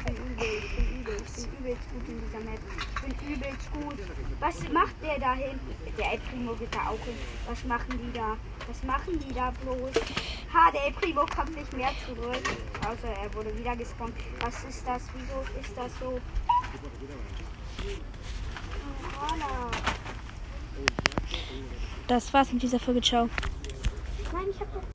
ich 0.08 0.14
bin 0.14 0.26
übel, 0.34 0.46
ich 0.58 0.76
bin 0.76 1.00
übel, 1.00 1.16
ich 1.16 1.34
bin 1.34 1.44
übelst 1.60 1.86
gut 1.92 2.08
in 2.08 2.20
dieser 2.26 2.40
Map. 2.40 2.60
Bin 3.08 3.34
übelst 3.34 3.72
gut. 3.72 3.98
Was 4.40 4.68
macht 4.68 4.94
der 5.02 5.18
da 5.18 5.32
hinten? 5.32 5.74
Der 5.96 6.12
El 6.12 6.18
Primo 6.18 6.54
geht 6.54 6.74
da 6.74 6.88
auch 6.88 7.04
hin. 7.04 7.14
Was 7.48 7.64
machen 7.64 7.98
die 7.98 8.12
da? 8.12 8.36
Was 8.66 8.82
machen 8.82 9.18
die 9.18 9.32
da 9.32 9.50
bloß? 9.62 9.94
Ha, 10.52 10.70
der 10.72 10.86
El 10.86 10.92
Primo 10.92 11.24
kommt 11.24 11.56
nicht 11.56 11.72
mehr 11.74 11.90
zurück. 12.04 12.42
Außer 12.80 13.08
er 13.08 13.34
wurde 13.34 13.56
wieder 13.56 13.74
gespawnt. 13.76 14.12
Was 14.40 14.64
ist 14.64 14.86
das? 14.86 15.02
Wieso 15.14 15.40
ist 15.58 15.76
das 15.76 15.90
so? 15.98 16.20
Holla. 19.20 19.70
Das 22.06 22.32
war's 22.34 22.52
mit 22.52 22.62
dieser 22.62 22.80
Folge. 22.80 23.00
Ciao. 23.00 23.30
Nein, 24.32 24.46
ich 24.50 24.60
hab. 24.60 24.82